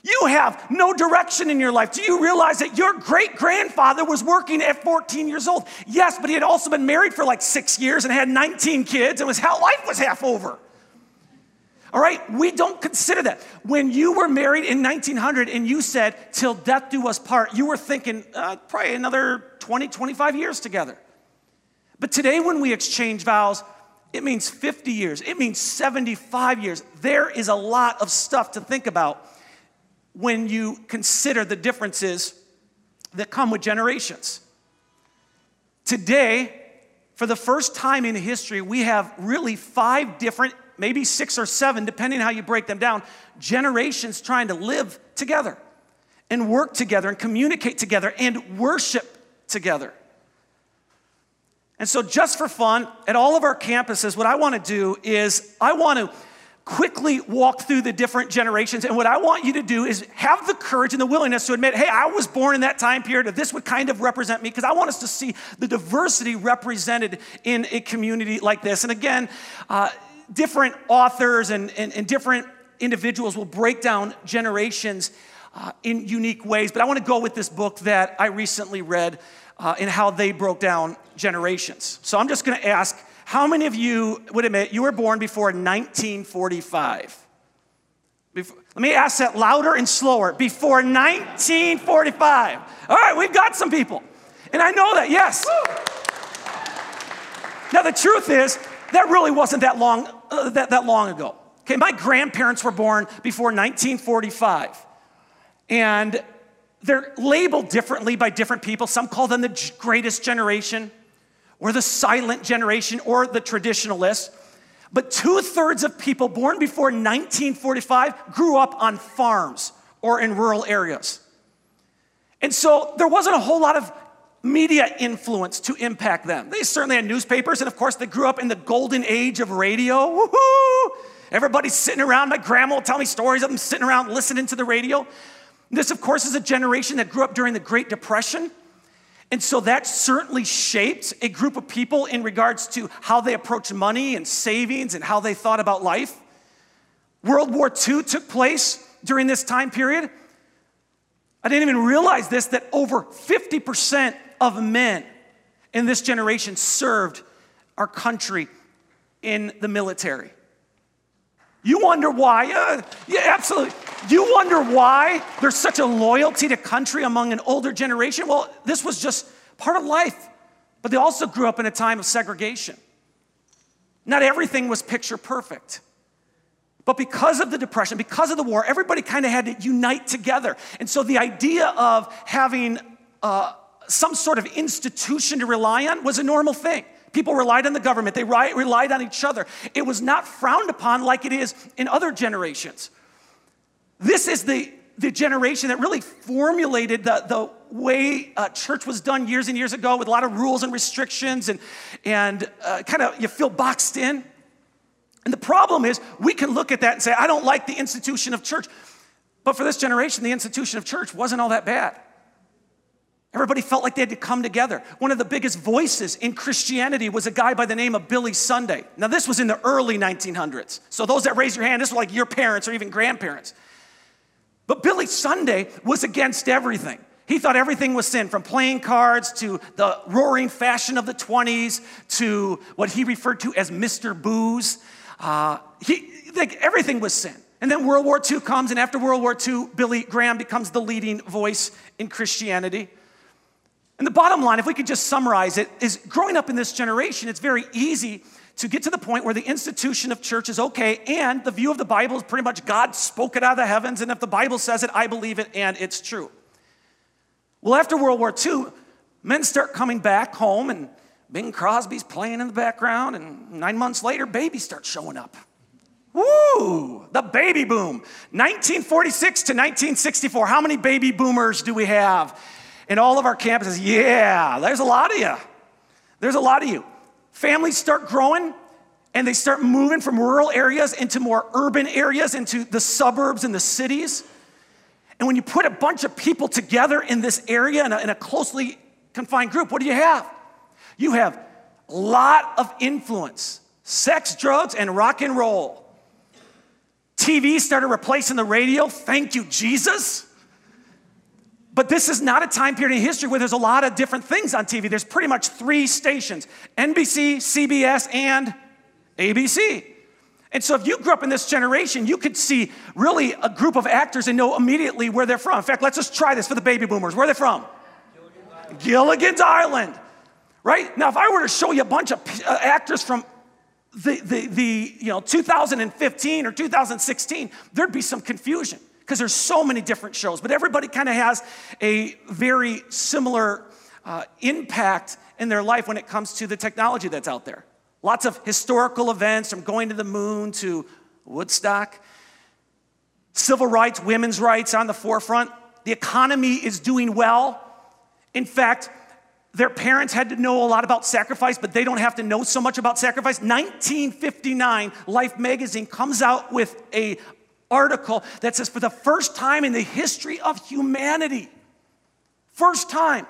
You 0.02 0.26
have 0.29 0.70
no 0.70 0.94
direction 0.94 1.50
in 1.50 1.61
your 1.61 1.73
life. 1.73 1.93
Do 1.93 2.02
you 2.02 2.23
realize 2.23 2.61
that 2.61 2.79
your 2.79 2.94
great 2.94 3.37
grandfather 3.37 4.05
was 4.05 4.25
working 4.25 4.62
at 4.62 4.82
14 4.82 5.29
years 5.29 5.47
old? 5.47 5.67
Yes, 5.87 6.19
but 6.19 6.31
he 6.31 6.35
had 6.35 6.43
also 6.43 6.70
been 6.70 6.87
married 6.87 7.12
for 7.12 7.25
like 7.25 7.43
six 7.43 7.79
years 7.79 8.05
and 8.05 8.12
had 8.12 8.29
19 8.29 8.85
kids 8.85 9.20
and 9.20 9.29
was 9.29 9.38
how 9.38 9.61
life 9.61 9.85
was 9.87 9.99
half 9.99 10.23
over. 10.23 10.58
All 11.93 12.00
right, 12.00 12.20
we 12.32 12.52
don't 12.52 12.81
consider 12.81 13.23
that. 13.25 13.43
When 13.62 13.91
you 13.91 14.12
were 14.12 14.29
married 14.29 14.64
in 14.64 14.82
1900 14.82 15.49
and 15.49 15.67
you 15.67 15.82
said, 15.82 16.14
till 16.32 16.55
death 16.55 16.91
do 16.91 17.08
us 17.08 17.19
part, 17.19 17.52
you 17.55 17.67
were 17.67 17.76
thinking 17.76 18.25
uh, 18.35 18.56
probably 18.56 18.94
another 18.94 19.44
20, 19.58 19.88
25 19.88 20.37
years 20.37 20.61
together. 20.61 20.97
But 22.00 22.11
today, 22.11 22.41
when 22.41 22.61
we 22.61 22.73
exchange 22.73 23.23
vows, 23.25 23.62
it 24.12 24.25
means 24.25 24.49
50 24.49 24.91
years, 24.91 25.20
it 25.20 25.38
means 25.38 25.58
75 25.58 26.64
years. 26.64 26.82
There 27.00 27.31
is 27.31 27.49
a 27.49 27.55
lot 27.55 28.02
of 28.02 28.11
stuff 28.11 28.52
to 28.52 28.61
think 28.61 28.87
about 28.87 29.25
when 30.14 30.49
you 30.49 30.79
consider 30.88 31.44
the 31.44 31.55
differences 31.55 32.35
that 33.14 33.31
come 33.31 33.50
with 33.50 33.61
generations. 33.61 34.41
Today, 35.85 36.55
for 37.14 37.26
the 37.26 37.37
first 37.37 37.75
time 37.75 38.05
in 38.05 38.14
history, 38.14 38.62
we 38.62 38.81
have 38.81 39.12
really 39.19 39.55
five 39.55 40.19
different, 40.19 40.55
maybe 40.79 41.05
six 41.05 41.38
or 41.38 41.47
seven, 41.47 41.85
depending 41.85 42.20
how 42.20 42.31
you 42.31 42.43
break 42.43 42.67
them 42.67 42.79
down, 42.79 43.02
generations 43.38 44.20
trying 44.20 44.49
to 44.49 44.55
live 44.55 44.99
together 45.14 45.58
and 46.31 46.49
work 46.49 46.75
together 46.75 47.08
and 47.08 47.19
communicate 47.19 47.79
together 47.79 48.14
and 48.19 48.58
worship 48.58 49.06
together. 49.49 49.93
And 51.81 51.88
so, 51.88 52.03
just 52.03 52.37
for 52.37 52.47
fun, 52.47 52.87
at 53.09 53.17
all 53.17 53.37
of 53.37 53.43
our 53.43 53.59
campuses, 53.59 54.15
what 54.15 54.27
I 54.27 54.35
want 54.35 54.55
to 54.55 54.61
do 54.61 54.99
is 55.03 55.56
I 55.62 55.73
want 55.73 55.99
to 55.99 56.15
quickly 56.67 57.23
walk 57.23 57.62
through 57.62 57.81
the 57.81 57.93
different 57.93 58.31
generations. 58.31 58.85
And 58.85 58.99
what 58.99 59.06
I 59.06 59.17
want 59.17 59.47
you 59.47 59.55
to 59.55 59.62
do 59.62 59.87
is 59.87 60.03
have 60.15 60.47
the 60.47 60.53
courage 60.53 60.93
and 60.93 61.00
the 61.00 61.06
willingness 61.06 61.47
to 61.47 61.55
admit, 61.55 61.75
hey, 61.75 61.88
I 61.91 62.06
was 62.06 62.27
born 62.27 62.55
in 62.55 62.61
that 62.61 62.79
time 62.79 63.03
period, 63.03 63.29
or 63.29 63.31
this 63.31 63.55
would 63.55 63.65
kind 63.65 63.88
of 63.88 64.03
represent 64.03 64.43
me, 64.43 64.50
because 64.50 64.62
I 64.62 64.73
want 64.73 64.91
us 64.91 65.00
to 65.00 65.09
see 65.09 65.35
the 65.59 65.67
diversity 65.67 66.37
represented 66.37 67.19
in 67.44 67.67
a 67.71 67.81
community 67.81 68.41
like 68.41 68.61
this. 68.61 68.85
And 68.85 68.93
again, 68.93 69.31
uh, 69.71 69.88
different 70.31 70.76
authors 70.87 71.49
and, 71.49 71.73
and, 71.79 71.94
and, 71.94 72.06
different 72.06 72.47
individuals 72.79 73.38
will 73.38 73.47
break 73.47 73.81
down 73.81 74.15
generations 74.26 75.12
uh, 75.55 75.73
in 75.83 76.06
unique 76.06 76.44
ways. 76.44 76.73
But 76.73 76.83
I 76.83 76.85
want 76.85 76.99
to 76.99 77.05
go 77.05 77.21
with 77.21 77.35
this 77.35 77.49
book 77.49 77.79
that 77.81 78.17
I 78.19 78.26
recently 78.26 78.83
read 78.83 79.19
uh, 79.61 79.75
in 79.79 79.89
how 79.89 80.11
they 80.11 80.33
broke 80.33 80.59
down 80.59 80.97
generations. 81.17 82.01
So 82.03 82.19
I'm 82.19 82.29
just 82.29 82.45
going 82.45 82.59
to 82.59 82.67
ask 82.67 82.99
how 83.27 83.47
many 83.47 83.67
of 83.67 83.75
you 83.75 84.25
would 84.33 84.45
admit 84.45 84.73
you 84.73 84.83
were 84.83 84.91
born 84.91 85.19
before 85.19 85.53
1945? 85.53 87.27
Before, 88.33 88.57
let 88.75 88.83
me 88.83 88.95
ask 88.95 89.19
that 89.19 89.37
louder 89.37 89.75
and 89.75 89.89
slower. 89.89 90.33
Before 90.33 90.83
1945. 90.83 92.59
All 92.89 92.97
right, 92.97 93.17
we've 93.17 93.33
got 93.33 93.55
some 93.55 93.71
people. 93.71 94.03
And 94.53 94.62
I 94.62 94.71
know 94.73 94.95
that, 94.95 95.11
yes. 95.11 95.47
Now, 97.73 97.83
the 97.83 97.93
truth 97.93 98.31
is, 98.31 98.59
that 98.93 99.09
really 99.11 99.31
wasn't 99.31 99.61
that 99.61 99.79
long, 99.79 100.09
uh, 100.31 100.51
that, 100.51 100.71
that 100.71 100.87
long 100.87 101.11
ago. 101.11 101.37
Okay, 101.61 101.77
my 101.77 101.93
grandparents 101.93 102.65
were 102.65 102.73
born 102.73 103.07
before 103.23 103.47
1945. 103.47 104.87
And 105.69 106.25
they're 106.82 107.12
labeled 107.19 107.69
differently 107.69 108.17
by 108.17 108.31
different 108.31 108.62
people. 108.62 108.87
Some 108.87 109.09
call 109.09 109.29
them 109.29 109.43
the 109.43 109.73
greatest 109.79 110.23
generation, 110.23 110.91
or 111.59 111.73
the 111.73 111.82
silent 111.82 112.43
generation, 112.43 113.00
or 113.05 113.27
the 113.27 113.41
traditionalists. 113.41 114.31
But 114.93 115.11
two 115.11 115.41
thirds 115.41 115.85
of 115.85 115.99
people 115.99 116.29
born 116.29 116.59
before 116.59 116.87
1945 116.87 118.32
grew 118.32 118.56
up 118.56 118.75
on 118.82 118.97
farms 118.97 119.73
or 120.03 120.21
in 120.21 120.35
rural 120.35 120.65
areas. 120.65 121.21
And 122.43 122.55
so 122.55 122.94
there 122.97 123.06
wasn't 123.06 123.37
a 123.37 123.41
whole 123.41 123.61
lot 123.61 123.76
of 123.76 123.93
media 124.43 124.88
influence 124.99 125.61
to 125.61 125.75
impact 125.75 126.26
them. 126.26 126.49
They 126.50 126.62
certainly 126.62 126.97
had 126.97 127.05
newspapers, 127.05 127.61
and 127.61 127.69
of 127.69 127.76
course, 127.76 127.97
they 127.97 128.06
grew 128.06 128.26
up 128.26 128.41
in 128.41 128.49
the 128.49 128.56
golden 128.56 129.05
age 129.05 129.41
of 129.41 129.50
radio. 129.50 129.94
Woohoo! 129.94 130.91
Everybody's 131.31 131.75
sitting 131.75 132.00
around. 132.00 132.31
My 132.31 132.38
grandma 132.38 132.76
will 132.76 132.83
tell 132.83 132.99
me 132.99 133.05
stories 133.05 133.43
of 133.43 133.50
them 133.50 133.59
sitting 133.59 133.87
around 133.87 134.09
listening 134.09 134.47
to 134.47 134.56
the 134.56 134.65
radio. 134.65 135.06
This, 135.70 135.90
of 135.90 136.00
course, 136.00 136.25
is 136.25 136.34
a 136.34 136.40
generation 136.40 136.96
that 136.96 137.11
grew 137.11 137.22
up 137.22 137.34
during 137.34 137.55
the 137.55 137.61
Great 137.61 137.88
Depression. 137.88 138.50
And 139.31 139.40
so 139.40 139.61
that 139.61 139.87
certainly 139.87 140.44
shaped 140.44 141.14
a 141.22 141.28
group 141.28 141.56
of 141.56 141.69
people 141.69 142.06
in 142.06 142.25
regards 142.25 142.67
to 142.69 142.90
how 143.00 143.20
they 143.20 143.34
approached 143.34 143.72
money 143.72 144.17
and 144.17 144.26
savings 144.26 144.94
and 144.94 145.05
how 145.05 145.20
they 145.20 145.34
thought 145.34 145.61
about 145.61 145.84
life. 145.84 146.19
World 147.22 147.55
War 147.55 147.70
II 147.70 148.02
took 148.02 148.28
place 148.28 148.84
during 149.05 149.28
this 149.28 149.44
time 149.44 149.70
period. 149.70 150.11
I 151.44 151.49
didn't 151.49 151.69
even 151.69 151.84
realize 151.84 152.28
this 152.28 152.46
that 152.46 152.66
over 152.73 153.05
50% 153.05 154.16
of 154.40 154.62
men 154.62 155.05
in 155.73 155.87
this 155.87 156.02
generation 156.02 156.56
served 156.56 157.23
our 157.78 157.87
country 157.87 158.49
in 159.23 159.52
the 159.61 159.69
military. 159.69 160.31
You 161.62 161.81
wonder 161.81 162.11
why? 162.11 162.52
Uh, 162.52 162.82
yeah, 163.06 163.34
absolutely. 163.34 163.75
You 164.08 164.32
wonder 164.32 164.62
why 164.62 165.23
there's 165.41 165.56
such 165.56 165.79
a 165.79 165.85
loyalty 165.85 166.49
to 166.49 166.56
country 166.56 167.05
among 167.05 167.32
an 167.32 167.41
older 167.41 167.73
generation? 167.73 168.26
Well, 168.26 168.52
this 168.64 168.85
was 168.85 169.00
just 169.00 169.26
part 169.58 169.76
of 169.76 169.85
life, 169.85 170.29
but 170.82 170.91
they 170.91 170.97
also 170.97 171.26
grew 171.26 171.47
up 171.47 171.61
in 171.61 171.67
a 171.67 171.70
time 171.70 171.99
of 171.99 172.06
segregation. 172.06 172.76
Not 174.06 174.23
everything 174.23 174.69
was 174.69 174.82
picture 174.82 175.17
perfect. 175.17 175.81
But 176.85 176.97
because 176.97 177.41
of 177.41 177.50
the 177.50 177.59
depression, 177.59 177.99
because 177.99 178.30
of 178.30 178.37
the 178.37 178.42
war, 178.42 178.64
everybody 178.64 179.02
kind 179.02 179.26
of 179.26 179.30
had 179.30 179.45
to 179.47 179.57
unite 179.61 180.07
together. 180.07 180.57
And 180.80 180.88
so 180.88 181.02
the 181.02 181.19
idea 181.19 181.69
of 181.76 182.12
having 182.25 182.78
uh, 183.23 183.52
some 183.87 184.14
sort 184.14 184.38
of 184.38 184.47
institution 184.47 185.40
to 185.40 185.47
rely 185.47 185.87
on 185.87 186.04
was 186.04 186.19
a 186.19 186.23
normal 186.23 186.54
thing. 186.54 186.85
People 187.12 187.35
relied 187.35 187.66
on 187.66 187.75
the 187.75 187.80
government, 187.80 188.14
they 188.14 188.25
relied 188.25 188.92
on 188.92 189.02
each 189.02 189.25
other. 189.25 189.47
It 189.75 189.83
was 189.83 190.00
not 190.00 190.26
frowned 190.26 190.71
upon 190.71 191.02
like 191.02 191.25
it 191.25 191.33
is 191.33 191.54
in 191.76 191.88
other 191.88 192.12
generations. 192.12 192.90
This 194.00 194.26
is 194.26 194.45
the, 194.45 194.73
the 194.99 195.11
generation 195.11 195.69
that 195.69 195.78
really 195.78 196.00
formulated 196.00 197.04
the, 197.04 197.25
the 197.28 197.50
way 197.71 198.33
uh, 198.37 198.49
church 198.49 198.87
was 198.87 199.00
done 199.00 199.28
years 199.28 199.49
and 199.49 199.57
years 199.57 199.73
ago 199.73 199.97
with 199.97 200.09
a 200.09 200.11
lot 200.11 200.25
of 200.25 200.33
rules 200.33 200.62
and 200.62 200.73
restrictions 200.73 201.49
and, 201.49 201.61
and 202.04 202.50
uh, 202.64 202.83
kind 202.85 203.02
of 203.02 203.21
you 203.21 203.28
feel 203.28 203.50
boxed 203.50 203.97
in. 203.97 204.25
And 205.25 205.33
the 205.33 205.38
problem 205.38 205.85
is, 205.85 206.00
we 206.19 206.33
can 206.33 206.54
look 206.54 206.73
at 206.73 206.80
that 206.80 206.95
and 206.95 207.02
say, 207.02 207.12
I 207.12 207.26
don't 207.26 207.45
like 207.45 207.66
the 207.66 207.75
institution 207.75 208.33
of 208.33 208.42
church. 208.42 208.66
But 209.45 209.54
for 209.54 209.64
this 209.64 209.76
generation, 209.76 210.25
the 210.25 210.33
institution 210.33 210.78
of 210.78 210.87
church 210.87 211.14
wasn't 211.14 211.42
all 211.42 211.50
that 211.50 211.66
bad. 211.66 212.00
Everybody 213.33 213.61
felt 213.61 213.85
like 213.85 213.95
they 213.95 214.02
had 214.02 214.11
to 214.11 214.16
come 214.16 214.42
together. 214.42 214.83
One 214.99 215.12
of 215.12 215.19
the 215.19 215.25
biggest 215.25 215.59
voices 215.59 216.16
in 216.16 216.33
Christianity 216.33 217.11
was 217.11 217.26
a 217.26 217.30
guy 217.30 217.54
by 217.54 217.66
the 217.66 217.76
name 217.76 217.95
of 217.95 218.09
Billy 218.09 218.33
Sunday. 218.33 218.85
Now, 218.97 219.07
this 219.07 219.28
was 219.28 219.38
in 219.38 219.47
the 219.47 219.61
early 219.61 219.99
1900s. 219.99 220.80
So, 220.88 221.07
those 221.07 221.25
that 221.25 221.37
raise 221.37 221.54
your 221.54 221.64
hand, 221.64 221.80
this 221.80 221.90
was 221.90 221.97
like 221.97 222.12
your 222.12 222.26
parents 222.26 222.66
or 222.66 222.73
even 222.73 222.90
grandparents. 222.90 223.54
But 224.71 224.85
Billy 224.85 225.07
Sunday 225.07 225.67
was 225.83 226.05
against 226.05 226.49
everything. 226.49 227.00
He 227.27 227.41
thought 227.41 227.57
everything 227.57 227.95
was 227.95 228.07
sin, 228.07 228.29
from 228.29 228.45
playing 228.45 228.79
cards 228.79 229.33
to 229.41 229.59
the 229.75 229.99
roaring 230.07 230.49
fashion 230.49 230.97
of 230.97 231.07
the 231.07 231.12
20s 231.12 231.81
to 232.19 232.61
what 232.77 232.89
he 232.89 233.03
referred 233.03 233.41
to 233.41 233.53
as 233.57 233.73
Mr. 233.73 234.15
Booze. 234.15 234.79
Uh, 235.19 235.59
he, 235.85 236.09
like, 236.37 236.55
everything 236.61 237.00
was 237.00 237.12
sin. 237.12 237.35
And 237.61 237.69
then 237.69 237.85
World 237.85 238.07
War 238.07 238.23
II 238.31 238.39
comes, 238.39 238.71
and 238.71 238.79
after 238.79 238.97
World 238.97 239.23
War 239.23 239.37
II, 239.37 239.71
Billy 239.75 240.05
Graham 240.05 240.39
becomes 240.39 240.71
the 240.71 240.81
leading 240.81 241.21
voice 241.23 241.73
in 241.99 242.07
Christianity. 242.07 242.89
And 243.99 244.07
the 244.07 244.12
bottom 244.12 244.41
line, 244.41 244.61
if 244.61 244.67
we 244.67 244.75
could 244.75 244.87
just 244.87 245.09
summarize 245.09 245.59
it, 245.59 245.69
is 245.81 245.97
growing 245.97 246.37
up 246.37 246.49
in 246.49 246.55
this 246.55 246.73
generation, 246.73 247.29
it's 247.29 247.41
very 247.41 247.65
easy 247.73 248.23
to 248.57 248.69
get 248.69 248.83
to 248.85 248.90
the 248.90 248.99
point 248.99 249.25
where 249.25 249.35
the 249.35 249.42
institution 249.42 250.12
of 250.12 250.21
church 250.21 250.49
is 250.49 250.59
okay 250.59 251.00
and 251.07 251.42
the 251.45 251.50
view 251.50 251.71
of 251.71 251.78
the 251.78 251.85
Bible 251.85 252.16
is 252.16 252.23
pretty 252.23 252.45
much 252.45 252.64
God 252.66 252.95
spoke 252.95 253.37
it 253.37 253.42
out 253.42 253.52
of 253.52 253.57
the 253.59 253.66
heavens, 253.66 254.00
and 254.00 254.11
if 254.11 254.21
the 254.21 254.26
Bible 254.26 254.59
says 254.59 254.83
it, 254.83 254.90
I 254.95 255.07
believe 255.07 255.38
it 255.38 255.49
and 255.54 255.76
it's 255.78 256.00
true. 256.00 256.30
Well, 257.62 257.75
after 257.75 257.97
World 257.97 258.21
War 258.21 258.35
II, 258.35 258.66
men 259.23 259.45
start 259.45 259.73
coming 259.73 259.99
back 259.99 260.35
home 260.35 260.71
and 260.71 260.88
Bing 261.30 261.52
Crosby's 261.52 262.02
playing 262.02 262.40
in 262.40 262.49
the 262.49 262.52
background, 262.52 263.16
and 263.16 263.52
nine 263.52 263.78
months 263.78 264.02
later, 264.02 264.26
babies 264.26 264.64
start 264.64 264.85
showing 264.85 265.16
up. 265.16 265.37
Woo! 266.12 267.07
The 267.12 267.23
baby 267.23 267.64
boom. 267.64 268.00
1946 268.33 269.42
to 269.45 269.52
1964. 269.52 270.47
How 270.47 270.61
many 270.61 270.76
baby 270.76 271.12
boomers 271.12 271.62
do 271.62 271.73
we 271.73 271.85
have 271.85 272.38
in 272.88 272.99
all 272.99 273.19
of 273.19 273.26
our 273.26 273.37
campuses? 273.37 273.78
Yeah, 273.80 274.59
there's 274.59 274.80
a 274.80 274.85
lot 274.85 275.12
of 275.12 275.19
you. 275.19 275.37
There's 276.19 276.35
a 276.35 276.40
lot 276.40 276.64
of 276.64 276.69
you. 276.69 276.85
Families 277.32 277.76
start 277.76 278.08
growing 278.08 278.54
and 279.14 279.26
they 279.26 279.32
start 279.32 279.62
moving 279.62 280.00
from 280.00 280.18
rural 280.18 280.50
areas 280.50 280.92
into 280.92 281.20
more 281.20 281.46
urban 281.54 281.87
areas, 281.87 282.34
into 282.34 282.64
the 282.64 282.80
suburbs 282.80 283.44
and 283.44 283.54
the 283.54 283.60
cities. 283.60 284.25
And 285.18 285.26
when 285.26 285.37
you 285.37 285.42
put 285.42 285.66
a 285.66 285.70
bunch 285.70 286.04
of 286.04 286.16
people 286.16 286.49
together 286.49 287.00
in 287.00 287.20
this 287.20 287.42
area 287.49 287.84
in 287.84 287.92
a, 287.92 287.99
in 287.99 288.10
a 288.10 288.14
closely 288.14 288.78
confined 289.12 289.50
group, 289.50 289.72
what 289.72 289.80
do 289.80 289.87
you 289.87 289.94
have? 289.94 290.28
You 290.96 291.12
have 291.12 291.38
a 291.88 291.94
lot 291.94 292.58
of 292.58 292.72
influence 292.80 293.60
sex, 293.82 294.37
drugs, 294.37 294.75
and 294.75 294.96
rock 294.96 295.20
and 295.20 295.37
roll. 295.37 295.84
TV 297.16 297.58
started 297.58 297.88
replacing 297.88 298.37
the 298.37 298.44
radio. 298.44 298.88
Thank 298.88 299.34
you, 299.34 299.44
Jesus. 299.44 300.29
But 301.80 301.88
this 301.88 302.10
is 302.10 302.20
not 302.20 302.42
a 302.42 302.46
time 302.46 302.76
period 302.76 302.94
in 302.94 303.02
history 303.02 303.26
where 303.26 303.38
there's 303.38 303.52
a 303.52 303.56
lot 303.56 303.84
of 303.84 303.94
different 303.94 304.22
things 304.22 304.52
on 304.52 304.66
TV. 304.66 304.90
There's 304.90 305.02
pretty 305.02 305.28
much 305.28 305.49
three 305.49 305.87
stations 305.87 306.46
NBC, 306.76 307.37
CBS, 307.37 308.14
and 308.14 308.52
ABC. 309.18 309.87
And 310.52 310.62
so 310.62 310.75
if 310.75 310.87
you 310.87 310.99
grew 310.99 311.14
up 311.14 311.22
in 311.22 311.30
this 311.30 311.49
generation, 311.49 312.06
you 312.06 312.18
could 312.18 312.37
see 312.37 312.70
really 312.94 313.32
a 313.32 313.49
group 313.49 313.76
of 313.76 313.87
actors 313.87 314.28
and 314.28 314.37
know 314.37 314.58
immediately 314.58 315.08
where 315.08 315.25
they're 315.25 315.38
from. 315.38 315.56
In 315.56 315.62
fact, 315.62 315.80
let's 315.80 315.96
just 315.96 316.14
try 316.14 316.34
this 316.34 316.46
for 316.46 316.54
the 316.54 316.60
baby 316.60 316.84
boomers. 316.84 317.16
Where 317.16 317.25
are 317.25 317.26
they 317.26 317.32
from? 317.32 317.64
Gilligan's 318.12 318.52
Island. 318.52 318.80
Gilligan's 318.80 319.40
Island. 319.40 320.00
Right? 320.62 320.99
Now, 320.99 321.08
if 321.08 321.16
I 321.16 321.30
were 321.30 321.40
to 321.40 321.49
show 321.49 321.72
you 321.72 321.80
a 321.80 321.87
bunch 321.87 322.12
of 322.12 322.20
uh, 322.46 322.58
actors 322.60 323.02
from 323.02 323.25
the, 323.94 324.20
the, 324.22 324.46
the 324.49 324.94
you 325.00 325.08
know, 325.08 325.22
2015 325.22 326.44
or 326.44 326.52
2016, 326.52 327.50
there'd 327.72 327.90
be 327.90 328.02
some 328.02 328.20
confusion 328.20 328.80
because 329.11 329.19
there's 329.19 329.35
so 329.35 329.64
many 329.64 329.81
different 329.81 330.14
shows. 330.14 330.40
But 330.40 330.52
everybody 330.52 330.87
kind 330.87 331.09
of 331.09 331.17
has 331.17 331.43
a 331.83 332.14
very 332.29 332.85
similar 332.90 333.64
uh, 334.05 334.23
impact 334.38 335.17
in 335.40 335.49
their 335.49 335.64
life 335.64 335.88
when 335.88 335.97
it 335.97 336.07
comes 336.07 336.35
to 336.35 336.47
the 336.47 336.57
technology 336.57 337.09
that's 337.09 337.26
out 337.26 337.45
there. 337.45 337.64
Lots 338.02 338.25
of 338.25 338.38
historical 338.45 339.11
events 339.11 339.50
from 339.50 339.62
going 339.62 339.88
to 339.88 339.97
the 339.97 340.05
moon 340.05 340.52
to 340.52 340.87
Woodstock. 341.25 342.00
Civil 343.33 343.67
rights, 343.67 344.00
women's 344.00 344.38
rights 344.38 344.75
on 344.75 344.87
the 344.87 344.95
forefront. 344.95 345.50
The 345.83 345.90
economy 345.90 346.55
is 346.55 346.79
doing 346.79 347.17
well. 347.17 347.61
In 348.33 348.45
fact, 348.45 348.90
their 349.55 349.71
parents 349.71 350.12
had 350.12 350.29
to 350.29 350.37
know 350.37 350.64
a 350.64 350.69
lot 350.69 350.85
about 350.85 351.05
sacrifice, 351.05 351.59
but 351.59 351.73
they 351.73 351.83
don't 351.83 351.99
have 351.99 352.14
to 352.14 352.23
know 352.23 352.45
so 352.45 352.61
much 352.61 352.79
about 352.79 352.97
sacrifice. 352.97 353.40
1959, 353.40 354.93
Life 355.09 355.37
magazine 355.37 355.87
comes 355.87 356.23
out 356.23 356.52
with 356.52 356.81
a 356.95 357.19
article 357.71 358.23
that 358.41 358.57
says 358.57 358.69
for 358.69 358.81
the 358.81 358.91
first 358.91 359.37
time 359.37 359.65
in 359.65 359.73
the 359.73 359.83
history 359.83 360.41
of 360.41 360.67
humanity, 360.69 361.49
first 362.53 362.91
time, 362.91 363.27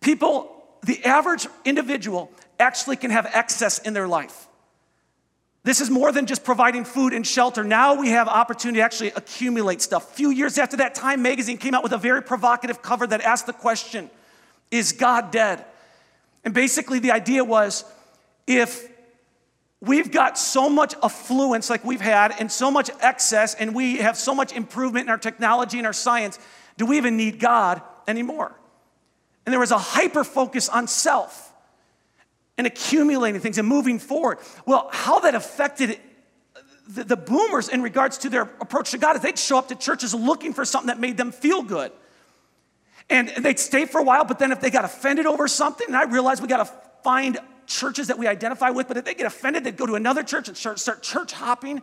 people, 0.00 0.64
the 0.82 1.04
average 1.04 1.46
individual 1.64 2.30
actually 2.58 2.96
can 2.96 3.10
have 3.10 3.26
excess 3.34 3.78
in 3.78 3.92
their 3.92 4.08
life. 4.08 4.46
This 5.62 5.80
is 5.80 5.90
more 5.90 6.12
than 6.12 6.26
just 6.26 6.44
providing 6.44 6.84
food 6.84 7.12
and 7.12 7.26
shelter. 7.26 7.64
Now 7.64 7.94
we 8.00 8.10
have 8.10 8.28
opportunity 8.28 8.78
to 8.78 8.84
actually 8.84 9.08
accumulate 9.10 9.82
stuff. 9.82 10.12
A 10.12 10.14
few 10.14 10.30
years 10.30 10.58
after 10.58 10.76
that, 10.76 10.94
Time 10.94 11.22
magazine 11.22 11.58
came 11.58 11.74
out 11.74 11.82
with 11.82 11.90
a 11.90 11.98
very 11.98 12.22
provocative 12.22 12.82
cover 12.82 13.04
that 13.04 13.20
asked 13.20 13.46
the 13.46 13.52
question, 13.52 14.08
is 14.70 14.92
God 14.92 15.32
dead? 15.32 15.64
And 16.44 16.54
basically 16.54 17.00
the 17.00 17.10
idea 17.10 17.42
was 17.42 17.84
if 18.46 18.88
we've 19.80 20.10
got 20.10 20.38
so 20.38 20.68
much 20.68 20.94
affluence 21.02 21.68
like 21.68 21.84
we've 21.84 22.00
had 22.00 22.34
and 22.38 22.50
so 22.50 22.70
much 22.70 22.90
excess 23.00 23.54
and 23.54 23.74
we 23.74 23.98
have 23.98 24.16
so 24.16 24.34
much 24.34 24.52
improvement 24.52 25.06
in 25.06 25.10
our 25.10 25.18
technology 25.18 25.78
and 25.78 25.86
our 25.86 25.92
science, 25.92 26.38
do 26.76 26.86
we 26.86 26.96
even 26.96 27.16
need 27.16 27.38
God 27.38 27.82
anymore? 28.08 28.54
And 29.44 29.52
there 29.52 29.60
was 29.60 29.70
a 29.70 29.78
hyper 29.78 30.24
focus 30.24 30.68
on 30.68 30.88
self 30.88 31.52
and 32.58 32.66
accumulating 32.66 33.40
things 33.40 33.58
and 33.58 33.68
moving 33.68 33.98
forward. 33.98 34.38
Well, 34.64 34.88
how 34.92 35.20
that 35.20 35.34
affected 35.34 36.00
the, 36.88 37.04
the, 37.04 37.16
boomers 37.16 37.68
in 37.68 37.82
regards 37.82 38.18
to 38.18 38.30
their 38.30 38.42
approach 38.42 38.92
to 38.92 38.98
God 38.98 39.16
is 39.16 39.22
they'd 39.22 39.38
show 39.38 39.58
up 39.58 39.68
to 39.68 39.74
churches 39.74 40.14
looking 40.14 40.52
for 40.52 40.64
something 40.64 40.86
that 40.86 41.00
made 41.00 41.16
them 41.16 41.32
feel 41.32 41.62
good. 41.62 41.92
And 43.10 43.28
they'd 43.28 43.58
stay 43.58 43.86
for 43.86 44.00
a 44.00 44.04
while, 44.04 44.24
but 44.24 44.38
then 44.38 44.52
if 44.52 44.60
they 44.60 44.70
got 44.70 44.84
offended 44.84 45.26
over 45.26 45.46
something, 45.48 45.86
and 45.86 45.96
I 45.96 46.04
realized 46.04 46.42
we 46.42 46.48
got 46.48 46.66
to 46.66 46.72
find 47.02 47.38
churches 47.66 48.08
that 48.08 48.18
we 48.18 48.26
identify 48.26 48.70
with, 48.70 48.88
but 48.88 48.96
if 48.96 49.04
they 49.04 49.14
get 49.14 49.26
offended, 49.26 49.64
they'd 49.64 49.76
go 49.76 49.86
to 49.86 49.94
another 49.94 50.22
church 50.22 50.48
and 50.48 50.56
start, 50.56 50.78
start 50.78 51.02
church 51.02 51.32
hopping 51.32 51.82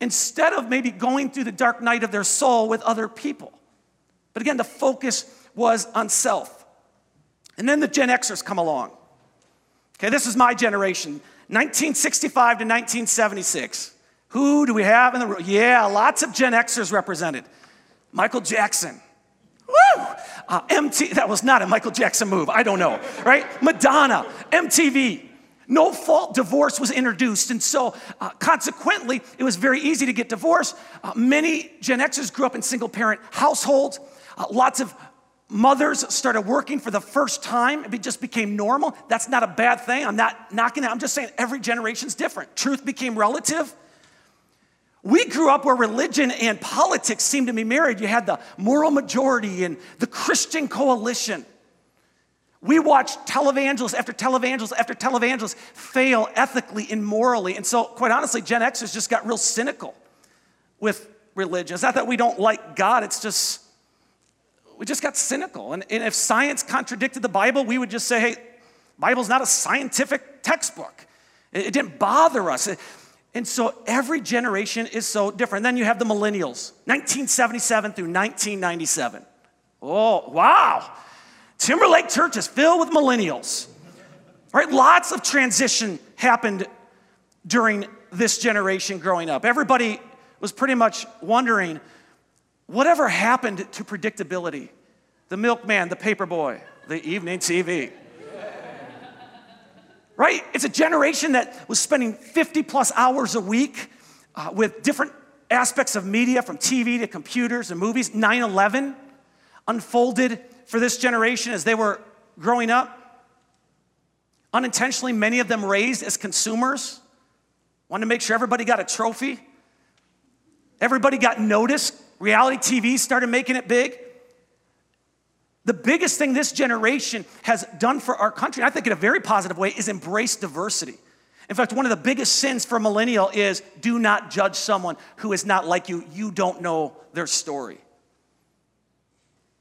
instead 0.00 0.52
of 0.52 0.68
maybe 0.68 0.90
going 0.90 1.30
through 1.30 1.44
the 1.44 1.52
dark 1.52 1.82
night 1.82 2.04
of 2.04 2.12
their 2.12 2.24
soul 2.24 2.68
with 2.68 2.82
other 2.82 3.08
people. 3.08 3.52
But 4.32 4.42
again, 4.42 4.56
the 4.56 4.64
focus 4.64 5.24
was 5.54 5.86
on 5.92 6.08
self. 6.08 6.64
And 7.56 7.68
then 7.68 7.80
the 7.80 7.88
Gen 7.88 8.08
Xers 8.08 8.44
come 8.44 8.58
along. 8.58 8.92
Okay, 9.98 10.10
this 10.10 10.26
is 10.26 10.36
my 10.36 10.54
generation, 10.54 11.14
1965 11.48 12.32
to 12.32 12.64
1976. 12.64 13.94
Who 14.28 14.66
do 14.66 14.74
we 14.74 14.84
have 14.84 15.14
in 15.14 15.20
the 15.20 15.26
room? 15.26 15.42
Yeah, 15.44 15.86
lots 15.86 16.22
of 16.22 16.32
Gen 16.32 16.52
Xers 16.52 16.92
represented. 16.92 17.44
Michael 18.12 18.40
Jackson. 18.40 19.00
Woo! 19.66 20.04
Uh, 20.48 20.62
MT, 20.70 21.08
that 21.14 21.28
was 21.28 21.42
not 21.42 21.62
a 21.62 21.66
Michael 21.66 21.90
Jackson 21.90 22.28
move. 22.28 22.48
I 22.48 22.62
don't 22.62 22.78
know, 22.78 23.00
right? 23.24 23.46
Madonna, 23.62 24.26
MTV. 24.50 25.26
No 25.70 25.92
fault 25.92 26.34
divorce 26.34 26.80
was 26.80 26.90
introduced. 26.90 27.50
And 27.50 27.62
so, 27.62 27.94
uh, 28.20 28.30
consequently, 28.30 29.20
it 29.36 29.44
was 29.44 29.56
very 29.56 29.80
easy 29.80 30.06
to 30.06 30.14
get 30.14 30.30
divorced. 30.30 30.74
Uh, 31.04 31.12
many 31.14 31.70
Gen 31.80 32.00
Xers 32.00 32.32
grew 32.32 32.46
up 32.46 32.54
in 32.54 32.62
single 32.62 32.88
parent 32.88 33.20
households. 33.30 34.00
Uh, 34.38 34.46
lots 34.50 34.80
of 34.80 34.94
mothers 35.50 36.12
started 36.14 36.42
working 36.42 36.78
for 36.78 36.90
the 36.90 37.00
first 37.00 37.42
time, 37.42 37.84
it 37.92 38.02
just 38.02 38.20
became 38.20 38.56
normal. 38.56 38.96
That's 39.08 39.28
not 39.28 39.42
a 39.42 39.46
bad 39.46 39.80
thing. 39.80 40.06
I'm 40.06 40.16
not 40.16 40.52
knocking 40.52 40.84
it. 40.84 40.90
I'm 40.90 40.98
just 40.98 41.14
saying 41.14 41.30
every 41.38 41.60
generation's 41.60 42.14
different. 42.14 42.54
Truth 42.56 42.84
became 42.84 43.18
relative. 43.18 43.74
We 45.02 45.26
grew 45.26 45.50
up 45.50 45.64
where 45.64 45.76
religion 45.76 46.30
and 46.30 46.60
politics 46.60 47.22
seemed 47.22 47.46
to 47.46 47.52
be 47.52 47.64
married. 47.64 48.00
You 48.00 48.08
had 48.08 48.26
the 48.26 48.40
moral 48.56 48.90
majority 48.90 49.64
and 49.64 49.76
the 49.98 50.06
Christian 50.06 50.68
coalition. 50.68 51.46
We 52.60 52.80
watched 52.80 53.26
televangelists 53.26 53.94
after 53.94 54.12
televangelists 54.12 54.72
after 54.76 54.94
televangelists 54.94 55.54
fail 55.54 56.28
ethically 56.34 56.88
and 56.90 57.04
morally. 57.04 57.56
And 57.56 57.64
so, 57.64 57.84
quite 57.84 58.10
honestly, 58.10 58.42
Gen 58.42 58.62
Xers 58.62 58.92
just 58.92 59.08
got 59.08 59.26
real 59.26 59.36
cynical 59.36 59.94
with 60.80 61.08
religion. 61.36 61.74
It's 61.74 61.82
not 61.84 61.94
that 61.94 62.08
we 62.08 62.16
don't 62.16 62.40
like 62.40 62.74
God, 62.74 63.04
it's 63.04 63.22
just 63.22 63.62
we 64.78 64.86
just 64.86 65.02
got 65.02 65.16
cynical. 65.16 65.72
And, 65.72 65.84
and 65.90 66.04
if 66.04 66.14
science 66.14 66.62
contradicted 66.62 67.20
the 67.20 67.28
Bible, 67.28 67.64
we 67.64 67.78
would 67.78 67.90
just 67.90 68.06
say, 68.06 68.20
hey, 68.20 68.36
Bible's 68.98 69.28
not 69.28 69.42
a 69.42 69.46
scientific 69.46 70.42
textbook. 70.42 71.04
It, 71.52 71.66
it 71.66 71.72
didn't 71.72 71.98
bother 71.98 72.48
us. 72.48 72.68
And 73.34 73.46
so 73.46 73.74
every 73.86 74.20
generation 74.20 74.86
is 74.86 75.06
so 75.06 75.30
different. 75.30 75.62
Then 75.62 75.76
you 75.76 75.84
have 75.84 75.98
the 75.98 76.04
millennials, 76.04 76.72
1977 76.86 77.92
through 77.92 78.04
1997. 78.06 79.24
Oh, 79.82 80.30
wow. 80.30 80.90
Timberlake 81.58 82.08
Church 82.08 82.36
is 82.36 82.46
filled 82.46 82.80
with 82.80 82.90
millennials. 82.90 83.68
Right? 84.52 84.70
Lots 84.70 85.12
of 85.12 85.22
transition 85.22 85.98
happened 86.16 86.66
during 87.46 87.86
this 88.10 88.38
generation 88.38 88.98
growing 88.98 89.28
up. 89.28 89.44
Everybody 89.44 90.00
was 90.40 90.52
pretty 90.52 90.74
much 90.74 91.06
wondering 91.20 91.80
Whatever 92.68 93.08
happened 93.08 93.66
to 93.72 93.82
predictability? 93.82 94.68
The 95.30 95.38
milkman, 95.38 95.88
the 95.88 95.96
paperboy, 95.96 96.60
the 96.86 97.02
evening 97.02 97.38
TV. 97.38 97.90
Right? 100.18 100.44
It's 100.52 100.64
a 100.64 100.68
generation 100.68 101.32
that 101.32 101.66
was 101.68 101.78
spending 101.78 102.12
50 102.12 102.64
plus 102.64 102.92
hours 102.94 103.36
a 103.36 103.40
week 103.40 103.90
uh, 104.34 104.50
with 104.52 104.82
different 104.82 105.12
aspects 105.50 105.96
of 105.96 106.04
media 106.04 106.42
from 106.42 106.58
TV 106.58 106.98
to 106.98 107.06
computers 107.06 107.70
and 107.70 107.80
movies. 107.80 108.14
9 108.14 108.42
11 108.42 108.94
unfolded 109.66 110.40
for 110.66 110.80
this 110.80 110.98
generation 110.98 111.52
as 111.52 111.64
they 111.64 111.74
were 111.74 112.00
growing 112.38 112.68
up. 112.68 112.94
Unintentionally, 114.52 115.12
many 115.12 115.40
of 115.40 115.48
them 115.48 115.64
raised 115.64 116.02
as 116.02 116.16
consumers, 116.16 117.00
wanted 117.88 118.02
to 118.02 118.08
make 118.08 118.20
sure 118.20 118.34
everybody 118.34 118.64
got 118.64 118.80
a 118.80 118.84
trophy, 118.84 119.38
everybody 120.80 121.16
got 121.16 121.40
noticed 121.40 121.94
Reality 122.18 122.56
TV 122.56 122.98
started 122.98 123.28
making 123.28 123.54
it 123.54 123.68
big. 123.68 123.96
The 125.68 125.74
biggest 125.74 126.16
thing 126.16 126.32
this 126.32 126.50
generation 126.50 127.26
has 127.42 127.66
done 127.78 128.00
for 128.00 128.16
our 128.16 128.32
country, 128.32 128.62
I 128.62 128.70
think 128.70 128.86
in 128.86 128.92
a 128.94 128.96
very 128.96 129.20
positive 129.20 129.58
way, 129.58 129.68
is 129.68 129.88
embrace 129.88 130.34
diversity. 130.34 130.94
In 131.50 131.56
fact, 131.56 131.74
one 131.74 131.84
of 131.84 131.90
the 131.90 131.96
biggest 131.96 132.36
sins 132.36 132.64
for 132.64 132.76
a 132.76 132.80
millennial 132.80 133.28
is 133.34 133.62
do 133.82 133.98
not 133.98 134.30
judge 134.30 134.54
someone 134.54 134.96
who 135.16 135.34
is 135.34 135.44
not 135.44 135.66
like 135.66 135.90
you. 135.90 136.06
You 136.10 136.30
don't 136.30 136.62
know 136.62 136.96
their 137.12 137.26
story. 137.26 137.76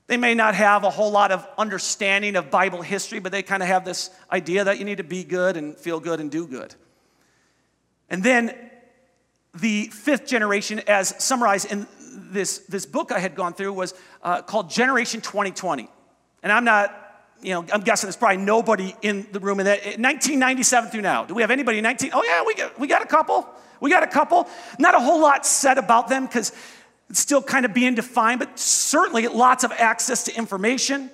They 0.08 0.16
may 0.16 0.34
not 0.34 0.56
have 0.56 0.86
a 0.86 0.90
whole 0.90 1.12
lot 1.12 1.34
of 1.34 1.46
understanding 1.58 2.38
of 2.38 2.50
Bible 2.50 2.82
history, 2.82 3.20
but 3.20 3.34
they 3.34 3.44
kind 3.44 3.62
of 3.62 3.68
have 3.68 3.84
this 3.84 4.10
idea 4.32 4.64
that 4.64 4.80
you 4.80 4.86
need 4.86 5.00
to 5.00 5.04
be 5.04 5.26
good 5.26 5.58
and 5.58 5.76
feel 5.76 6.00
good 6.00 6.22
and 6.22 6.32
do 6.32 6.48
good. 6.48 6.74
And 8.10 8.24
then 8.24 8.56
the 9.54 9.88
fifth 9.88 10.26
generation, 10.26 10.80
as 10.88 11.22
summarized 11.22 11.70
in 11.70 11.86
this, 12.00 12.60
this 12.60 12.86
book 12.86 13.12
I 13.12 13.20
had 13.20 13.36
gone 13.36 13.54
through, 13.54 13.74
was 13.74 13.94
uh, 14.24 14.42
called 14.42 14.70
Generation 14.70 15.20
2020. 15.20 15.90
And 16.48 16.54
I'm 16.54 16.64
not 16.64 17.04
you 17.42 17.52
know, 17.52 17.66
I'm 17.74 17.82
guessing 17.82 18.08
there's 18.08 18.16
probably 18.16 18.38
nobody 18.38 18.96
in 19.02 19.28
the 19.34 19.42
room 19.42 19.60
in 19.60 19.66
that 19.66 19.80
1997 19.84 20.92
through 20.92 21.02
now. 21.02 21.26
Do 21.26 21.34
we 21.34 21.42
have 21.42 21.52
anybody 21.52 21.80
in 21.80 21.84
19? 21.84 22.12
Oh 22.14 22.24
yeah, 22.24 22.46
we 22.46 22.56
got 22.56 22.80
we 22.80 22.88
got 22.88 23.02
a 23.02 23.06
couple. 23.06 23.46
We 23.82 23.90
got 23.90 24.02
a 24.02 24.08
couple. 24.08 24.48
Not 24.80 24.96
a 24.96 25.00
whole 25.00 25.20
lot 25.20 25.46
said 25.46 25.78
about 25.78 26.08
them 26.08 26.26
because 26.26 26.54
it's 27.10 27.20
still 27.20 27.42
kind 27.42 27.66
of 27.66 27.74
being 27.74 27.96
defined, 27.96 28.40
but 28.40 28.58
certainly 28.58 29.28
lots 29.28 29.66
of 29.66 29.74
access 29.74 30.24
to 30.24 30.38
information. 30.38 31.12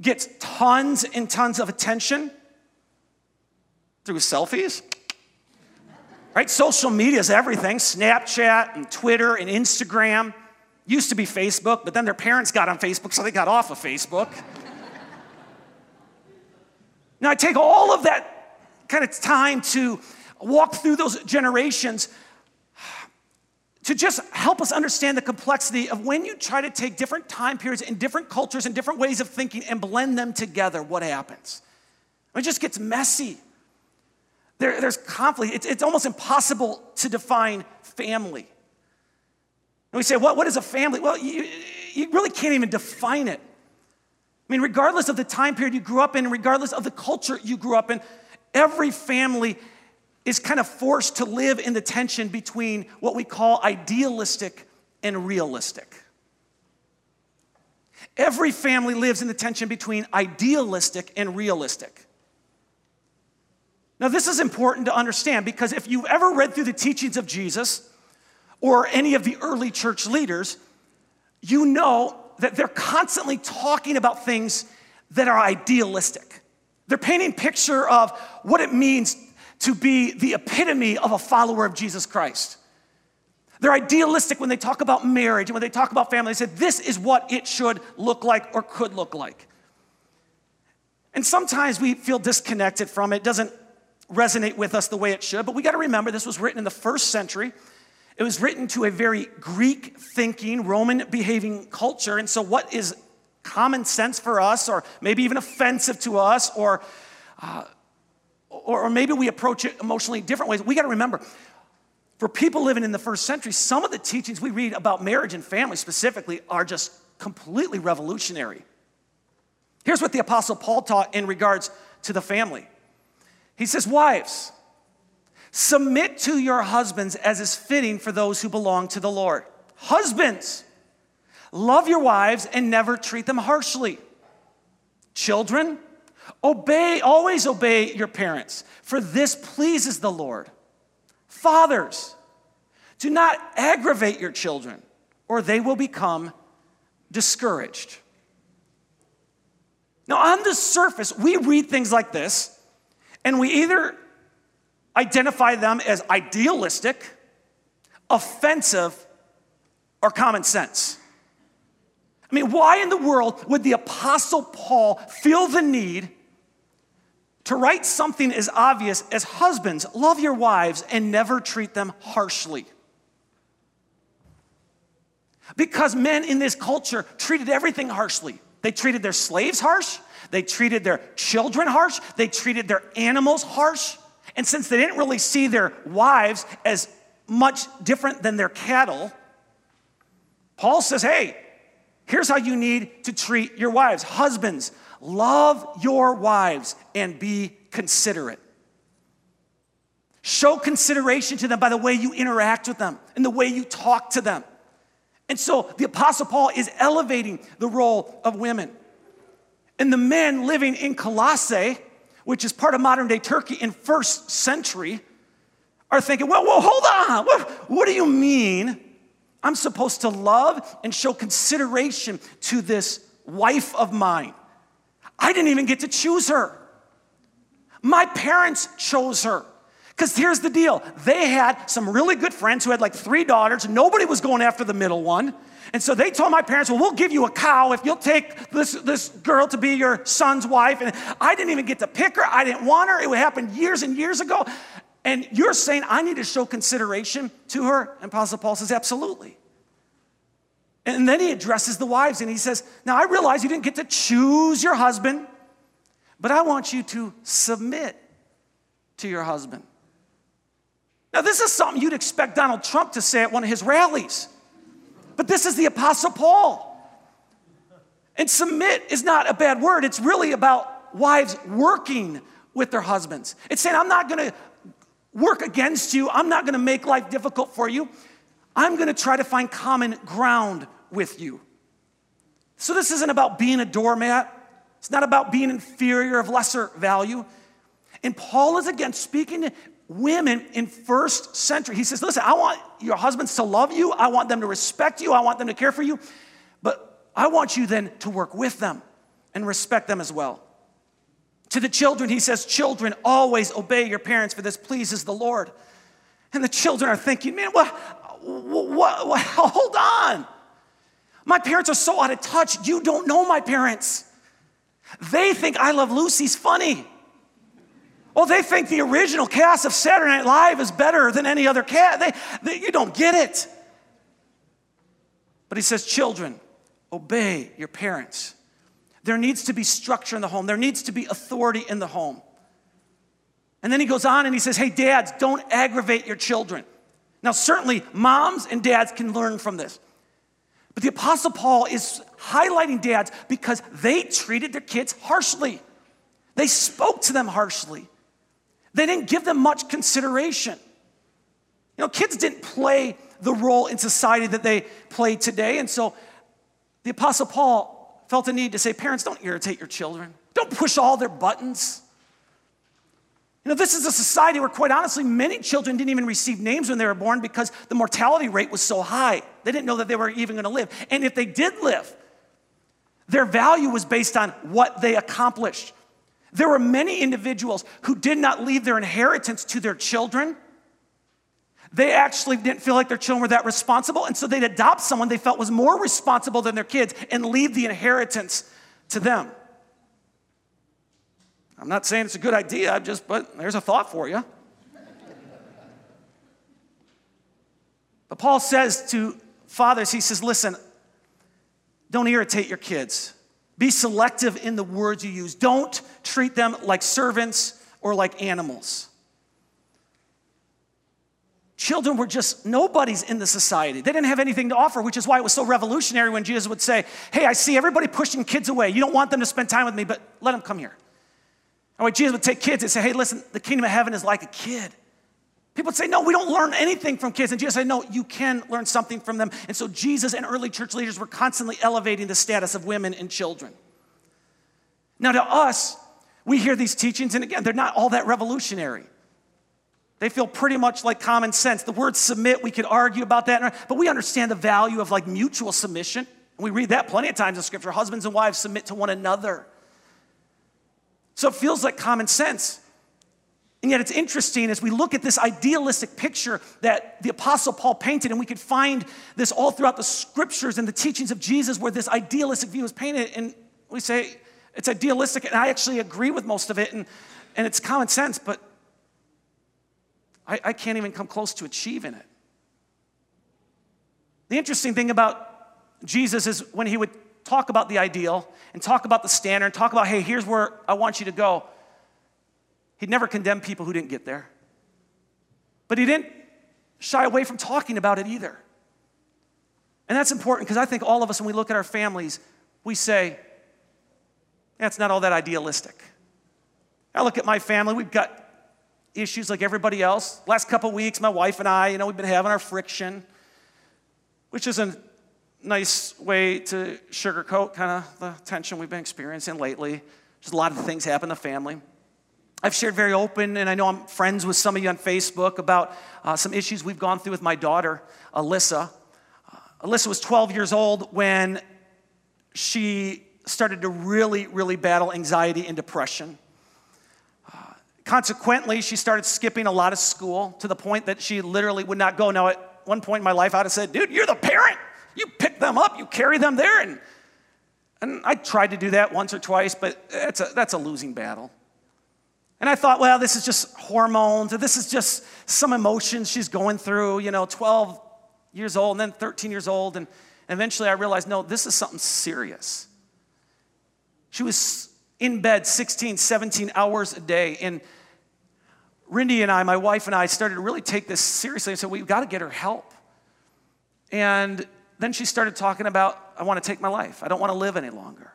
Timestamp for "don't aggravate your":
335.18-336.16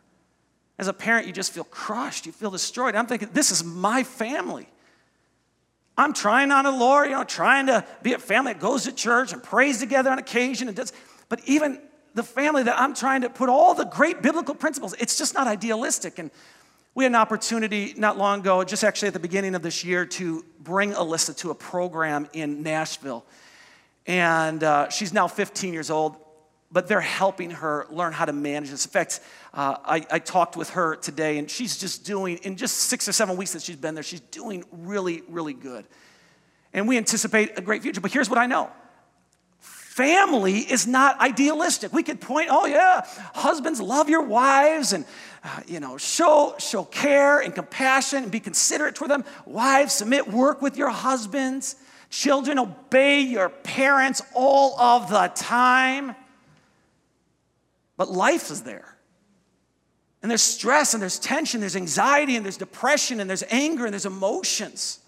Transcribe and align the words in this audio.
As 0.79 0.87
a 0.87 0.93
parent, 0.93 1.27
you 1.27 1.33
just 1.33 1.51
feel 1.51 1.63
crushed. 1.63 2.25
You 2.25 2.31
feel 2.31 2.51
destroyed. 2.51 2.95
I'm 2.95 3.07
thinking, 3.07 3.29
this 3.33 3.51
is 3.51 3.63
my 3.63 4.03
family. 4.03 4.67
I'm 5.97 6.13
trying 6.13 6.51
on 6.51 6.65
the 6.65 6.71
Lord, 6.71 7.09
you 7.09 7.15
know, 7.15 7.23
trying 7.23 7.65
to 7.67 7.83
be 8.03 8.13
a 8.13 8.19
family 8.19 8.53
that 8.53 8.61
goes 8.61 8.83
to 8.83 8.91
church 8.91 9.33
and 9.33 9.41
prays 9.41 9.79
together 9.79 10.11
on 10.11 10.19
occasion 10.19 10.67
and 10.67 10.77
does. 10.77 10.93
But 11.27 11.41
even 11.45 11.81
the 12.13 12.21
family 12.21 12.63
that 12.63 12.79
I'm 12.79 12.93
trying 12.93 13.21
to 13.21 13.29
put 13.29 13.49
all 13.49 13.73
the 13.73 13.85
great 13.85 14.21
biblical 14.21 14.53
principles, 14.53 14.93
it's 14.99 15.17
just 15.17 15.33
not 15.33 15.47
idealistic. 15.47 16.19
And 16.19 16.29
we 16.93 17.03
had 17.03 17.11
an 17.11 17.15
opportunity 17.15 17.95
not 17.97 18.17
long 18.17 18.41
ago, 18.41 18.63
just 18.63 18.83
actually 18.83 19.07
at 19.07 19.13
the 19.13 19.19
beginning 19.19 19.55
of 19.55 19.63
this 19.63 19.83
year, 19.83 20.05
to 20.05 20.45
bring 20.59 20.91
Alyssa 20.93 21.35
to 21.37 21.49
a 21.49 21.55
program 21.55 22.27
in 22.33 22.61
Nashville. 22.61 23.25
And 24.05 24.63
uh, 24.63 24.89
she's 24.89 25.13
now 25.13 25.27
15 25.27 25.73
years 25.73 25.89
old, 25.89 26.15
but 26.71 26.87
they're 26.87 27.01
helping 27.01 27.51
her 27.51 27.87
learn 27.89 28.13
how 28.13 28.25
to 28.25 28.33
manage 28.33 28.69
this. 28.69 28.85
In 28.85 28.91
fact, 28.91 29.19
uh, 29.57 29.75
I, 29.83 30.05
I, 30.11 30.19
talked 30.19 30.55
with 30.55 30.69
her 30.71 30.95
today, 30.95 31.39
and 31.39 31.49
she's 31.49 31.79
just 31.79 32.05
doing, 32.05 32.37
in 32.43 32.57
just 32.57 32.77
six 32.77 33.07
or 33.07 33.11
seven 33.11 33.37
weeks 33.37 33.53
that 33.53 33.63
she's 33.63 33.75
been 33.75 33.95
there, 33.95 34.03
she's 34.03 34.19
doing 34.19 34.63
really, 34.71 35.23
really 35.27 35.55
good. 35.55 35.87
And 36.73 36.87
we 36.87 36.95
anticipate 36.95 37.57
a 37.57 37.61
great 37.61 37.81
future. 37.81 37.99
But 37.99 38.11
here's 38.11 38.29
what 38.29 38.37
I 38.37 38.45
know 38.45 38.69
family 39.59 40.59
is 40.59 40.85
not 40.85 41.19
idealistic. 41.19 41.91
We 41.91 42.03
could 42.03 42.21
point, 42.21 42.49
oh 42.51 42.67
yeah, 42.67 43.01
husbands 43.33 43.81
love 43.81 44.09
your 44.09 44.21
wives 44.21 44.93
and 44.93 45.05
uh, 45.43 45.61
you 45.65 45.79
know, 45.79 45.97
show 45.97 46.53
show 46.59 46.83
care 46.83 47.39
and 47.39 47.55
compassion 47.55 48.21
and 48.21 48.31
be 48.31 48.39
considerate 48.39 48.93
toward 48.93 49.09
them. 49.09 49.25
Wives, 49.47 49.93
submit, 49.93 50.27
work 50.27 50.61
with 50.61 50.77
your 50.77 50.91
husbands. 50.91 51.77
Children, 52.11 52.59
obey 52.59 53.21
your 53.21 53.49
parents 53.49 54.21
all 54.35 54.79
of 54.79 55.09
the 55.09 55.31
time. 55.33 56.15
But 57.97 58.11
life 58.11 58.51
is 58.51 58.61
there. 58.61 58.96
And 60.27 60.29
there's 60.29 60.41
stress 60.41 60.93
and 60.93 61.01
there's 61.01 61.19
tension, 61.19 61.61
there's 61.61 61.77
anxiety 61.77 62.35
and 62.35 62.43
there's 62.43 62.57
depression 62.57 63.21
and 63.21 63.29
there's 63.29 63.45
anger 63.49 63.85
and 63.85 63.93
there's 63.93 64.05
emotions. 64.05 64.99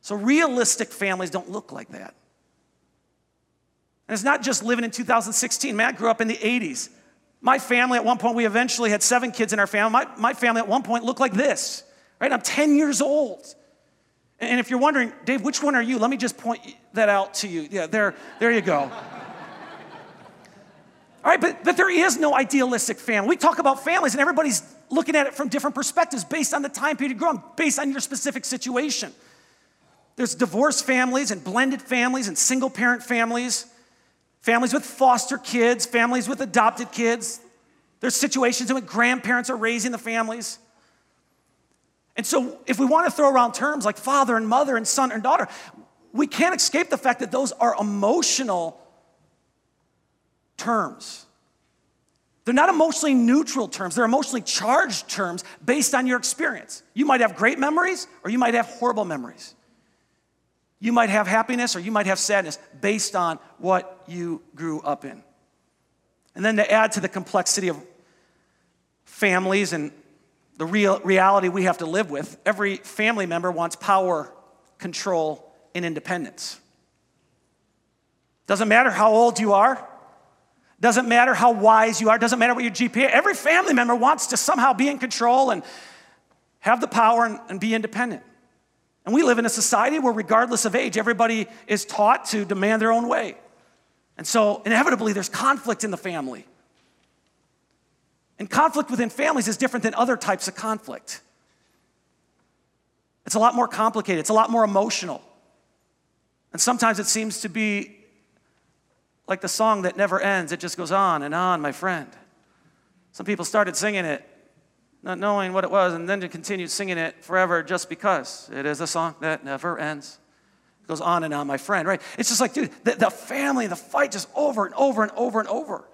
So, 0.00 0.14
realistic 0.14 0.92
families 0.92 1.30
don't 1.30 1.50
look 1.50 1.72
like 1.72 1.88
that. 1.88 2.14
And 4.06 4.14
it's 4.14 4.22
not 4.22 4.42
just 4.42 4.62
living 4.62 4.84
in 4.84 4.92
2016. 4.92 5.74
Matt 5.74 5.96
grew 5.96 6.08
up 6.08 6.20
in 6.20 6.28
the 6.28 6.36
80s. 6.36 6.90
My 7.40 7.58
family, 7.58 7.98
at 7.98 8.04
one 8.04 8.18
point, 8.18 8.36
we 8.36 8.46
eventually 8.46 8.90
had 8.90 9.02
seven 9.02 9.32
kids 9.32 9.52
in 9.52 9.58
our 9.58 9.66
family. 9.66 9.90
My, 9.90 10.06
my 10.16 10.32
family, 10.32 10.60
at 10.60 10.68
one 10.68 10.84
point, 10.84 11.02
looked 11.02 11.18
like 11.18 11.32
this, 11.32 11.82
right? 12.20 12.32
I'm 12.32 12.42
10 12.42 12.76
years 12.76 13.02
old. 13.02 13.56
And 14.38 14.60
if 14.60 14.70
you're 14.70 14.78
wondering, 14.78 15.12
Dave, 15.24 15.42
which 15.42 15.64
one 15.64 15.74
are 15.74 15.82
you? 15.82 15.98
Let 15.98 16.10
me 16.10 16.16
just 16.16 16.38
point 16.38 16.60
that 16.92 17.08
out 17.08 17.34
to 17.34 17.48
you. 17.48 17.66
Yeah, 17.68 17.88
there, 17.88 18.14
there 18.38 18.52
you 18.52 18.60
go. 18.60 18.88
All 21.22 21.30
right, 21.30 21.40
but, 21.40 21.64
but 21.64 21.76
there 21.76 21.90
is 21.90 22.16
no 22.16 22.34
idealistic 22.34 22.98
family. 22.98 23.28
We 23.28 23.36
talk 23.36 23.58
about 23.58 23.84
families, 23.84 24.14
and 24.14 24.20
everybody's 24.20 24.62
looking 24.88 25.14
at 25.14 25.26
it 25.26 25.34
from 25.34 25.48
different 25.48 25.74
perspectives 25.74 26.24
based 26.24 26.54
on 26.54 26.62
the 26.62 26.68
time 26.68 26.96
period 26.96 27.12
you 27.12 27.18
grew 27.18 27.30
up, 27.30 27.56
based 27.56 27.78
on 27.78 27.90
your 27.90 28.00
specific 28.00 28.44
situation. 28.44 29.12
There's 30.16 30.34
divorced 30.34 30.86
families 30.86 31.30
and 31.30 31.42
blended 31.44 31.82
families 31.82 32.28
and 32.28 32.36
single 32.36 32.70
parent 32.70 33.02
families, 33.02 33.66
families 34.40 34.72
with 34.72 34.84
foster 34.84 35.36
kids, 35.36 35.84
families 35.84 36.26
with 36.28 36.40
adopted 36.40 36.90
kids. 36.90 37.40
There's 38.00 38.16
situations 38.16 38.70
in 38.70 38.76
which 38.76 38.86
grandparents 38.86 39.50
are 39.50 39.56
raising 39.56 39.92
the 39.92 39.98
families. 39.98 40.58
And 42.16 42.26
so, 42.26 42.58
if 42.66 42.78
we 42.78 42.86
want 42.86 43.06
to 43.06 43.10
throw 43.10 43.30
around 43.30 43.52
terms 43.52 43.84
like 43.84 43.96
father 43.96 44.36
and 44.36 44.48
mother 44.48 44.76
and 44.76 44.86
son 44.88 45.12
and 45.12 45.22
daughter, 45.22 45.48
we 46.12 46.26
can't 46.26 46.54
escape 46.54 46.90
the 46.90 46.98
fact 46.98 47.20
that 47.20 47.30
those 47.30 47.52
are 47.52 47.74
emotional 47.78 48.80
terms. 50.70 51.26
They're 52.44 52.54
not 52.54 52.68
emotionally 52.68 53.14
neutral 53.14 53.66
terms, 53.66 53.96
they're 53.96 54.04
emotionally 54.04 54.40
charged 54.40 55.08
terms 55.08 55.42
based 55.64 55.94
on 55.94 56.06
your 56.06 56.16
experience. 56.16 56.82
You 56.94 57.06
might 57.06 57.20
have 57.20 57.34
great 57.34 57.58
memories 57.58 58.06
or 58.22 58.30
you 58.30 58.38
might 58.38 58.54
have 58.54 58.66
horrible 58.66 59.04
memories. 59.04 59.54
You 60.78 60.92
might 60.92 61.10
have 61.10 61.26
happiness 61.26 61.74
or 61.76 61.80
you 61.80 61.90
might 61.90 62.06
have 62.06 62.18
sadness 62.18 62.58
based 62.80 63.14
on 63.16 63.38
what 63.58 64.02
you 64.06 64.42
grew 64.54 64.80
up 64.80 65.04
in. 65.04 65.22
And 66.34 66.44
then 66.44 66.56
to 66.56 66.70
add 66.70 66.92
to 66.92 67.00
the 67.00 67.08
complexity 67.08 67.68
of 67.68 67.76
families 69.04 69.72
and 69.72 69.90
the 70.56 70.66
real 70.66 71.00
reality 71.00 71.48
we 71.48 71.64
have 71.64 71.78
to 71.78 71.86
live 71.86 72.10
with, 72.10 72.38
every 72.46 72.76
family 72.76 73.26
member 73.26 73.50
wants 73.50 73.74
power, 73.74 74.32
control, 74.78 75.52
and 75.74 75.84
independence. 75.84 76.60
Doesn't 78.46 78.68
matter 78.68 78.90
how 78.90 79.12
old 79.12 79.40
you 79.40 79.52
are, 79.52 79.89
doesn't 80.80 81.08
matter 81.08 81.34
how 81.34 81.52
wise 81.52 82.00
you 82.00 82.08
are, 82.08 82.18
doesn't 82.18 82.38
matter 82.38 82.54
what 82.54 82.64
your 82.64 82.72
GPA. 82.72 83.10
Every 83.10 83.34
family 83.34 83.74
member 83.74 83.94
wants 83.94 84.28
to 84.28 84.36
somehow 84.36 84.72
be 84.72 84.88
in 84.88 84.98
control 84.98 85.50
and 85.50 85.62
have 86.60 86.80
the 86.80 86.88
power 86.88 87.26
and, 87.26 87.38
and 87.48 87.60
be 87.60 87.74
independent. 87.74 88.22
And 89.04 89.14
we 89.14 89.22
live 89.22 89.38
in 89.38 89.46
a 89.46 89.50
society 89.50 89.98
where, 89.98 90.12
regardless 90.12 90.64
of 90.64 90.74
age, 90.74 90.96
everybody 90.96 91.46
is 91.66 91.84
taught 91.84 92.26
to 92.26 92.44
demand 92.44 92.80
their 92.80 92.92
own 92.92 93.08
way. 93.08 93.36
And 94.16 94.26
so, 94.26 94.62
inevitably, 94.64 95.12
there's 95.12 95.28
conflict 95.28 95.84
in 95.84 95.90
the 95.90 95.96
family. 95.96 96.46
And 98.38 98.48
conflict 98.48 98.90
within 98.90 99.10
families 99.10 99.48
is 99.48 99.56
different 99.56 99.82
than 99.82 99.94
other 99.94 100.16
types 100.16 100.48
of 100.48 100.54
conflict. 100.54 101.20
It's 103.26 103.34
a 103.34 103.38
lot 103.38 103.54
more 103.54 103.68
complicated, 103.68 104.20
it's 104.20 104.30
a 104.30 104.34
lot 104.34 104.50
more 104.50 104.64
emotional. 104.64 105.22
And 106.52 106.60
sometimes 106.60 106.98
it 106.98 107.06
seems 107.06 107.42
to 107.42 107.48
be 107.48 107.99
like 109.30 109.40
the 109.40 109.48
song 109.48 109.82
that 109.82 109.96
never 109.96 110.20
ends, 110.20 110.50
it 110.50 110.58
just 110.60 110.76
goes 110.76 110.90
on 110.90 111.22
and 111.22 111.34
on, 111.34 111.60
my 111.60 111.70
friend. 111.72 112.08
Some 113.12 113.24
people 113.24 113.44
started 113.44 113.76
singing 113.76 114.04
it 114.04 114.26
not 115.02 115.18
knowing 115.18 115.54
what 115.54 115.64
it 115.64 115.70
was, 115.70 115.94
and 115.94 116.06
then 116.06 116.20
to 116.20 116.28
continue 116.28 116.66
singing 116.66 116.98
it 116.98 117.24
forever 117.24 117.62
just 117.62 117.88
because 117.88 118.50
it 118.52 118.66
is 118.66 118.82
a 118.82 118.86
song 118.86 119.14
that 119.20 119.44
never 119.44 119.78
ends. 119.78 120.18
It 120.82 120.88
goes 120.88 121.00
on 121.00 121.24
and 121.24 121.32
on, 121.32 121.46
my 121.46 121.56
friend, 121.56 121.88
right? 121.88 122.02
It's 122.18 122.28
just 122.28 122.40
like, 122.40 122.52
dude, 122.52 122.70
the, 122.84 122.96
the 122.96 123.10
family, 123.10 123.66
the 123.66 123.76
fight 123.76 124.12
just 124.12 124.28
over 124.34 124.66
and 124.66 124.74
over 124.74 125.02
and 125.02 125.12
over 125.12 125.40
and 125.40 125.48
over. 125.48 125.88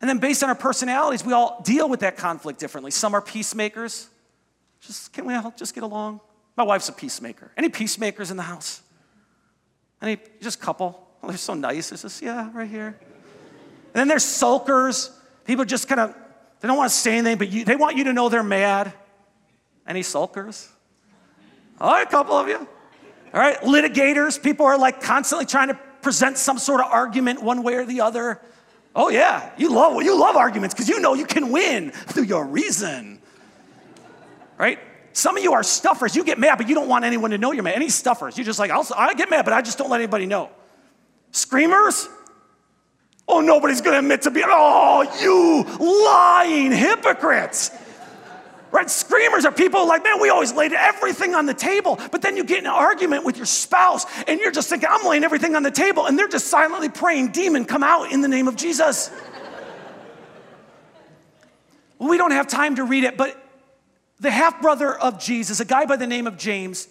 And 0.00 0.08
then 0.08 0.18
based 0.18 0.42
on 0.42 0.48
our 0.48 0.54
personalities, 0.54 1.26
we 1.26 1.34
all 1.34 1.60
deal 1.62 1.88
with 1.88 2.00
that 2.00 2.16
conflict 2.16 2.58
differently. 2.58 2.90
Some 2.90 3.12
are 3.14 3.20
peacemakers. 3.20 4.08
Just 4.80 5.12
can 5.12 5.26
we 5.26 5.34
all 5.34 5.52
just 5.56 5.74
get 5.74 5.84
along? 5.84 6.20
My 6.56 6.64
wife's 6.64 6.88
a 6.88 6.92
peacemaker. 6.92 7.52
Any 7.56 7.68
peacemakers 7.68 8.30
in 8.30 8.36
the 8.36 8.42
house? 8.44 8.82
Any 10.00 10.18
just 10.40 10.58
couple? 10.60 11.06
Oh, 11.22 11.28
they're 11.28 11.36
so 11.36 11.54
nice. 11.54 11.92
It's 11.92 12.02
just, 12.02 12.20
yeah, 12.20 12.50
right 12.52 12.68
here. 12.68 12.98
And 12.98 13.94
then 13.94 14.08
there's 14.08 14.24
sulkers. 14.24 15.10
People 15.44 15.64
just 15.64 15.88
kind 15.88 16.00
of 16.00 16.14
they 16.62 16.68
don't 16.68 16.76
want 16.76 16.90
to 16.90 16.96
say 16.96 17.18
anything, 17.18 17.38
but 17.38 17.50
you, 17.50 17.64
they 17.64 17.74
want 17.74 17.96
you 17.96 18.04
to 18.04 18.12
know 18.12 18.28
they're 18.28 18.44
mad. 18.44 18.92
Any 19.86 20.02
sulkers? 20.02 20.68
All 21.80 21.90
right, 21.90 22.06
a 22.06 22.10
couple 22.10 22.36
of 22.36 22.48
you. 22.48 22.56
All 23.34 23.40
right, 23.40 23.58
litigators. 23.62 24.40
People 24.40 24.66
are 24.66 24.78
like 24.78 25.00
constantly 25.00 25.44
trying 25.44 25.68
to 25.68 25.74
present 26.02 26.38
some 26.38 26.58
sort 26.58 26.80
of 26.80 26.86
argument 26.86 27.42
one 27.42 27.64
way 27.64 27.74
or 27.74 27.84
the 27.84 28.00
other. 28.00 28.40
Oh 28.94 29.08
yeah, 29.08 29.50
you 29.56 29.72
love 29.72 30.00
you 30.02 30.16
love 30.18 30.36
arguments 30.36 30.72
because 30.72 30.88
you 30.88 31.00
know 31.00 31.14
you 31.14 31.26
can 31.26 31.50
win 31.50 31.90
through 31.90 32.24
your 32.24 32.46
reason. 32.46 33.20
Right? 34.56 34.78
Some 35.14 35.36
of 35.36 35.42
you 35.42 35.54
are 35.54 35.64
stuffers. 35.64 36.14
You 36.14 36.22
get 36.22 36.38
mad, 36.38 36.58
but 36.58 36.68
you 36.68 36.76
don't 36.76 36.88
want 36.88 37.04
anyone 37.04 37.32
to 37.32 37.38
know 37.38 37.50
you're 37.50 37.64
mad. 37.64 37.74
Any 37.74 37.88
stuffers? 37.88 38.38
You're 38.38 38.44
just 38.44 38.60
like, 38.60 38.70
I'll, 38.70 38.86
I 38.96 39.14
get 39.14 39.28
mad, 39.28 39.44
but 39.44 39.52
I 39.52 39.62
just 39.62 39.78
don't 39.78 39.90
let 39.90 40.00
anybody 40.00 40.26
know. 40.26 40.48
Screamers? 41.32 42.08
Oh, 43.26 43.40
nobody's 43.40 43.80
to 43.94 43.98
admit 43.98 44.22
to 44.22 44.30
being, 44.30 44.46
oh, 44.48 45.02
you 45.20 45.64
lying 46.04 46.72
hypocrites. 46.72 47.70
Right? 48.70 48.88
Screamers 48.88 49.44
are 49.44 49.52
people 49.52 49.86
like, 49.86 50.02
man, 50.02 50.20
we 50.20 50.30
always 50.30 50.52
laid 50.54 50.72
everything 50.72 51.34
on 51.34 51.44
the 51.46 51.54
table. 51.54 51.98
But 52.10 52.22
then 52.22 52.36
you 52.36 52.44
get 52.44 52.60
in 52.60 52.66
an 52.66 52.72
argument 52.72 53.24
with 53.24 53.36
your 53.36 53.46
spouse 53.46 54.06
and 54.26 54.40
you're 54.40 54.50
just 54.50 54.68
thinking, 54.70 54.88
I'm 54.90 55.06
laying 55.06 55.24
everything 55.24 55.56
on 55.56 55.62
the 55.62 55.70
table. 55.70 56.06
And 56.06 56.18
they're 56.18 56.28
just 56.28 56.48
silently 56.48 56.88
praying, 56.88 57.32
demon, 57.32 57.64
come 57.64 57.82
out 57.82 58.12
in 58.12 58.22
the 58.22 58.28
name 58.28 58.48
of 58.48 58.56
Jesus. 58.56 59.10
we 61.98 62.16
don't 62.16 62.30
have 62.30 62.48
time 62.48 62.76
to 62.76 62.84
read 62.84 63.04
it, 63.04 63.16
but 63.16 63.38
the 64.20 64.30
half 64.30 64.60
brother 64.62 64.94
of 64.98 65.20
Jesus, 65.20 65.60
a 65.60 65.64
guy 65.64 65.84
by 65.84 65.96
the 65.96 66.06
name 66.06 66.26
of 66.26 66.38
James, 66.38 66.88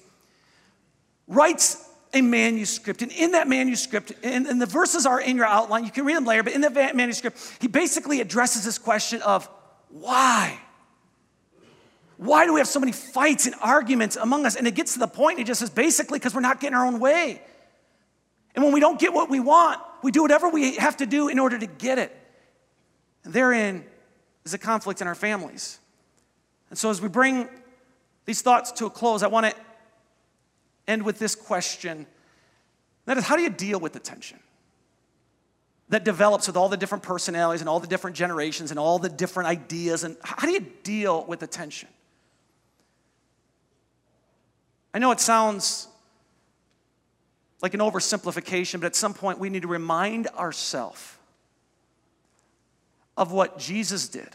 writes 1.28 1.84
a 2.14 2.22
manuscript. 2.22 3.02
And 3.02 3.12
in 3.12 3.32
that 3.32 3.48
manuscript, 3.48 4.12
and, 4.24 4.46
and, 4.46 4.62
the 4.62 4.66
verses 4.66 5.06
are 5.06 5.20
in 5.20 5.38
your 5.38 5.46
outline, 5.46 5.86
you 5.86 5.92
can 5.92 6.06
read 6.06 6.16
them 6.16 6.26
later, 6.26 6.44
but 6.44 6.54
in 6.54 6.62
the 6.62 6.70
manuscript, 6.70 7.58
he 7.60 7.68
basically 7.68 8.22
addresses 8.22 8.66
this 8.66 8.78
question 8.78 9.22
of 9.22 9.50
why? 9.90 10.60
Why 12.18 12.46
do 12.46 12.54
we 12.54 12.60
have 12.60 12.68
so 12.68 12.80
many 12.80 12.92
fights 12.92 13.46
and 13.46 13.56
arguments 13.62 14.16
among 14.16 14.46
us? 14.46 14.56
And 14.56 14.68
it 14.68 14.76
gets 14.76 14.94
to 14.94 15.00
the 15.00 15.08
point, 15.08 15.40
he 15.40 15.44
just 15.44 15.60
says 15.60 15.70
basically 15.70 16.20
because 16.20 16.36
we're 16.36 16.42
not 16.42 16.60
getting 16.60 16.76
our 16.76 16.86
own 16.86 17.00
way. 17.00 17.42
And 18.56 18.64
when 18.64 18.74
we 18.74 18.80
don't 18.80 19.00
get 19.00 19.14
what 19.14 19.30
we 19.30 19.40
want, 19.40 19.80
we 20.04 20.12
do 20.12 20.22
whatever 20.22 20.50
we 20.50 20.76
have 20.76 20.98
to 20.98 21.06
do 21.06 21.30
in 21.30 21.40
order 21.40 21.58
to 21.58 21.66
get 21.66 21.98
it. 21.98 22.16
And 23.24 23.34
therein 23.34 23.86
is 24.46 24.54
a 24.54 24.58
conflict 24.58 25.02
in 25.02 25.08
our 25.08 25.16
families. 25.16 25.80
And 26.70 26.78
so 26.78 26.90
as 26.90 27.02
we 27.02 27.08
bring 27.08 27.48
these 28.26 28.42
thoughts 28.42 28.72
to 28.74 28.86
a 28.86 28.90
close, 28.90 29.24
I 29.24 29.28
want 29.28 29.48
to 29.48 29.56
end 30.88 31.04
with 31.04 31.20
this 31.20 31.36
question 31.36 32.06
that 33.06 33.18
is, 33.18 33.24
how 33.24 33.36
do 33.36 33.42
you 33.42 33.50
deal 33.50 33.80
with 33.80 33.94
the 33.94 34.00
tension? 34.00 34.40
that 35.92 36.06
develops 36.06 36.48
with 36.48 36.56
all 36.56 36.70
the 36.70 36.78
different 36.78 37.04
personalities 37.04 37.60
and 37.62 37.70
all 37.70 37.82
the 37.82 37.88
different 37.88 38.16
generations 38.16 38.72
and 38.72 38.80
all 38.80 38.98
the 38.98 39.10
different 39.10 39.50
ideas. 39.50 40.06
And 40.06 40.16
how 40.24 40.48
do 40.48 40.54
you 40.54 40.66
deal 40.84 41.26
with 41.26 41.42
the 41.42 41.48
tension? 41.48 41.90
I 44.94 45.00
know 45.00 45.12
it 45.12 45.20
sounds 45.20 45.90
like 47.62 47.74
an 47.74 47.82
oversimplification, 47.82 48.80
but 48.80 48.86
at 48.86 48.96
some 48.96 49.14
point 49.14 49.38
we 49.38 49.50
need 49.50 49.64
to 49.64 49.68
remind 49.68 50.28
ourselves 50.28 51.18
of 53.18 53.34
what 53.34 53.60
Jesus 53.60 54.08
did 54.08 54.30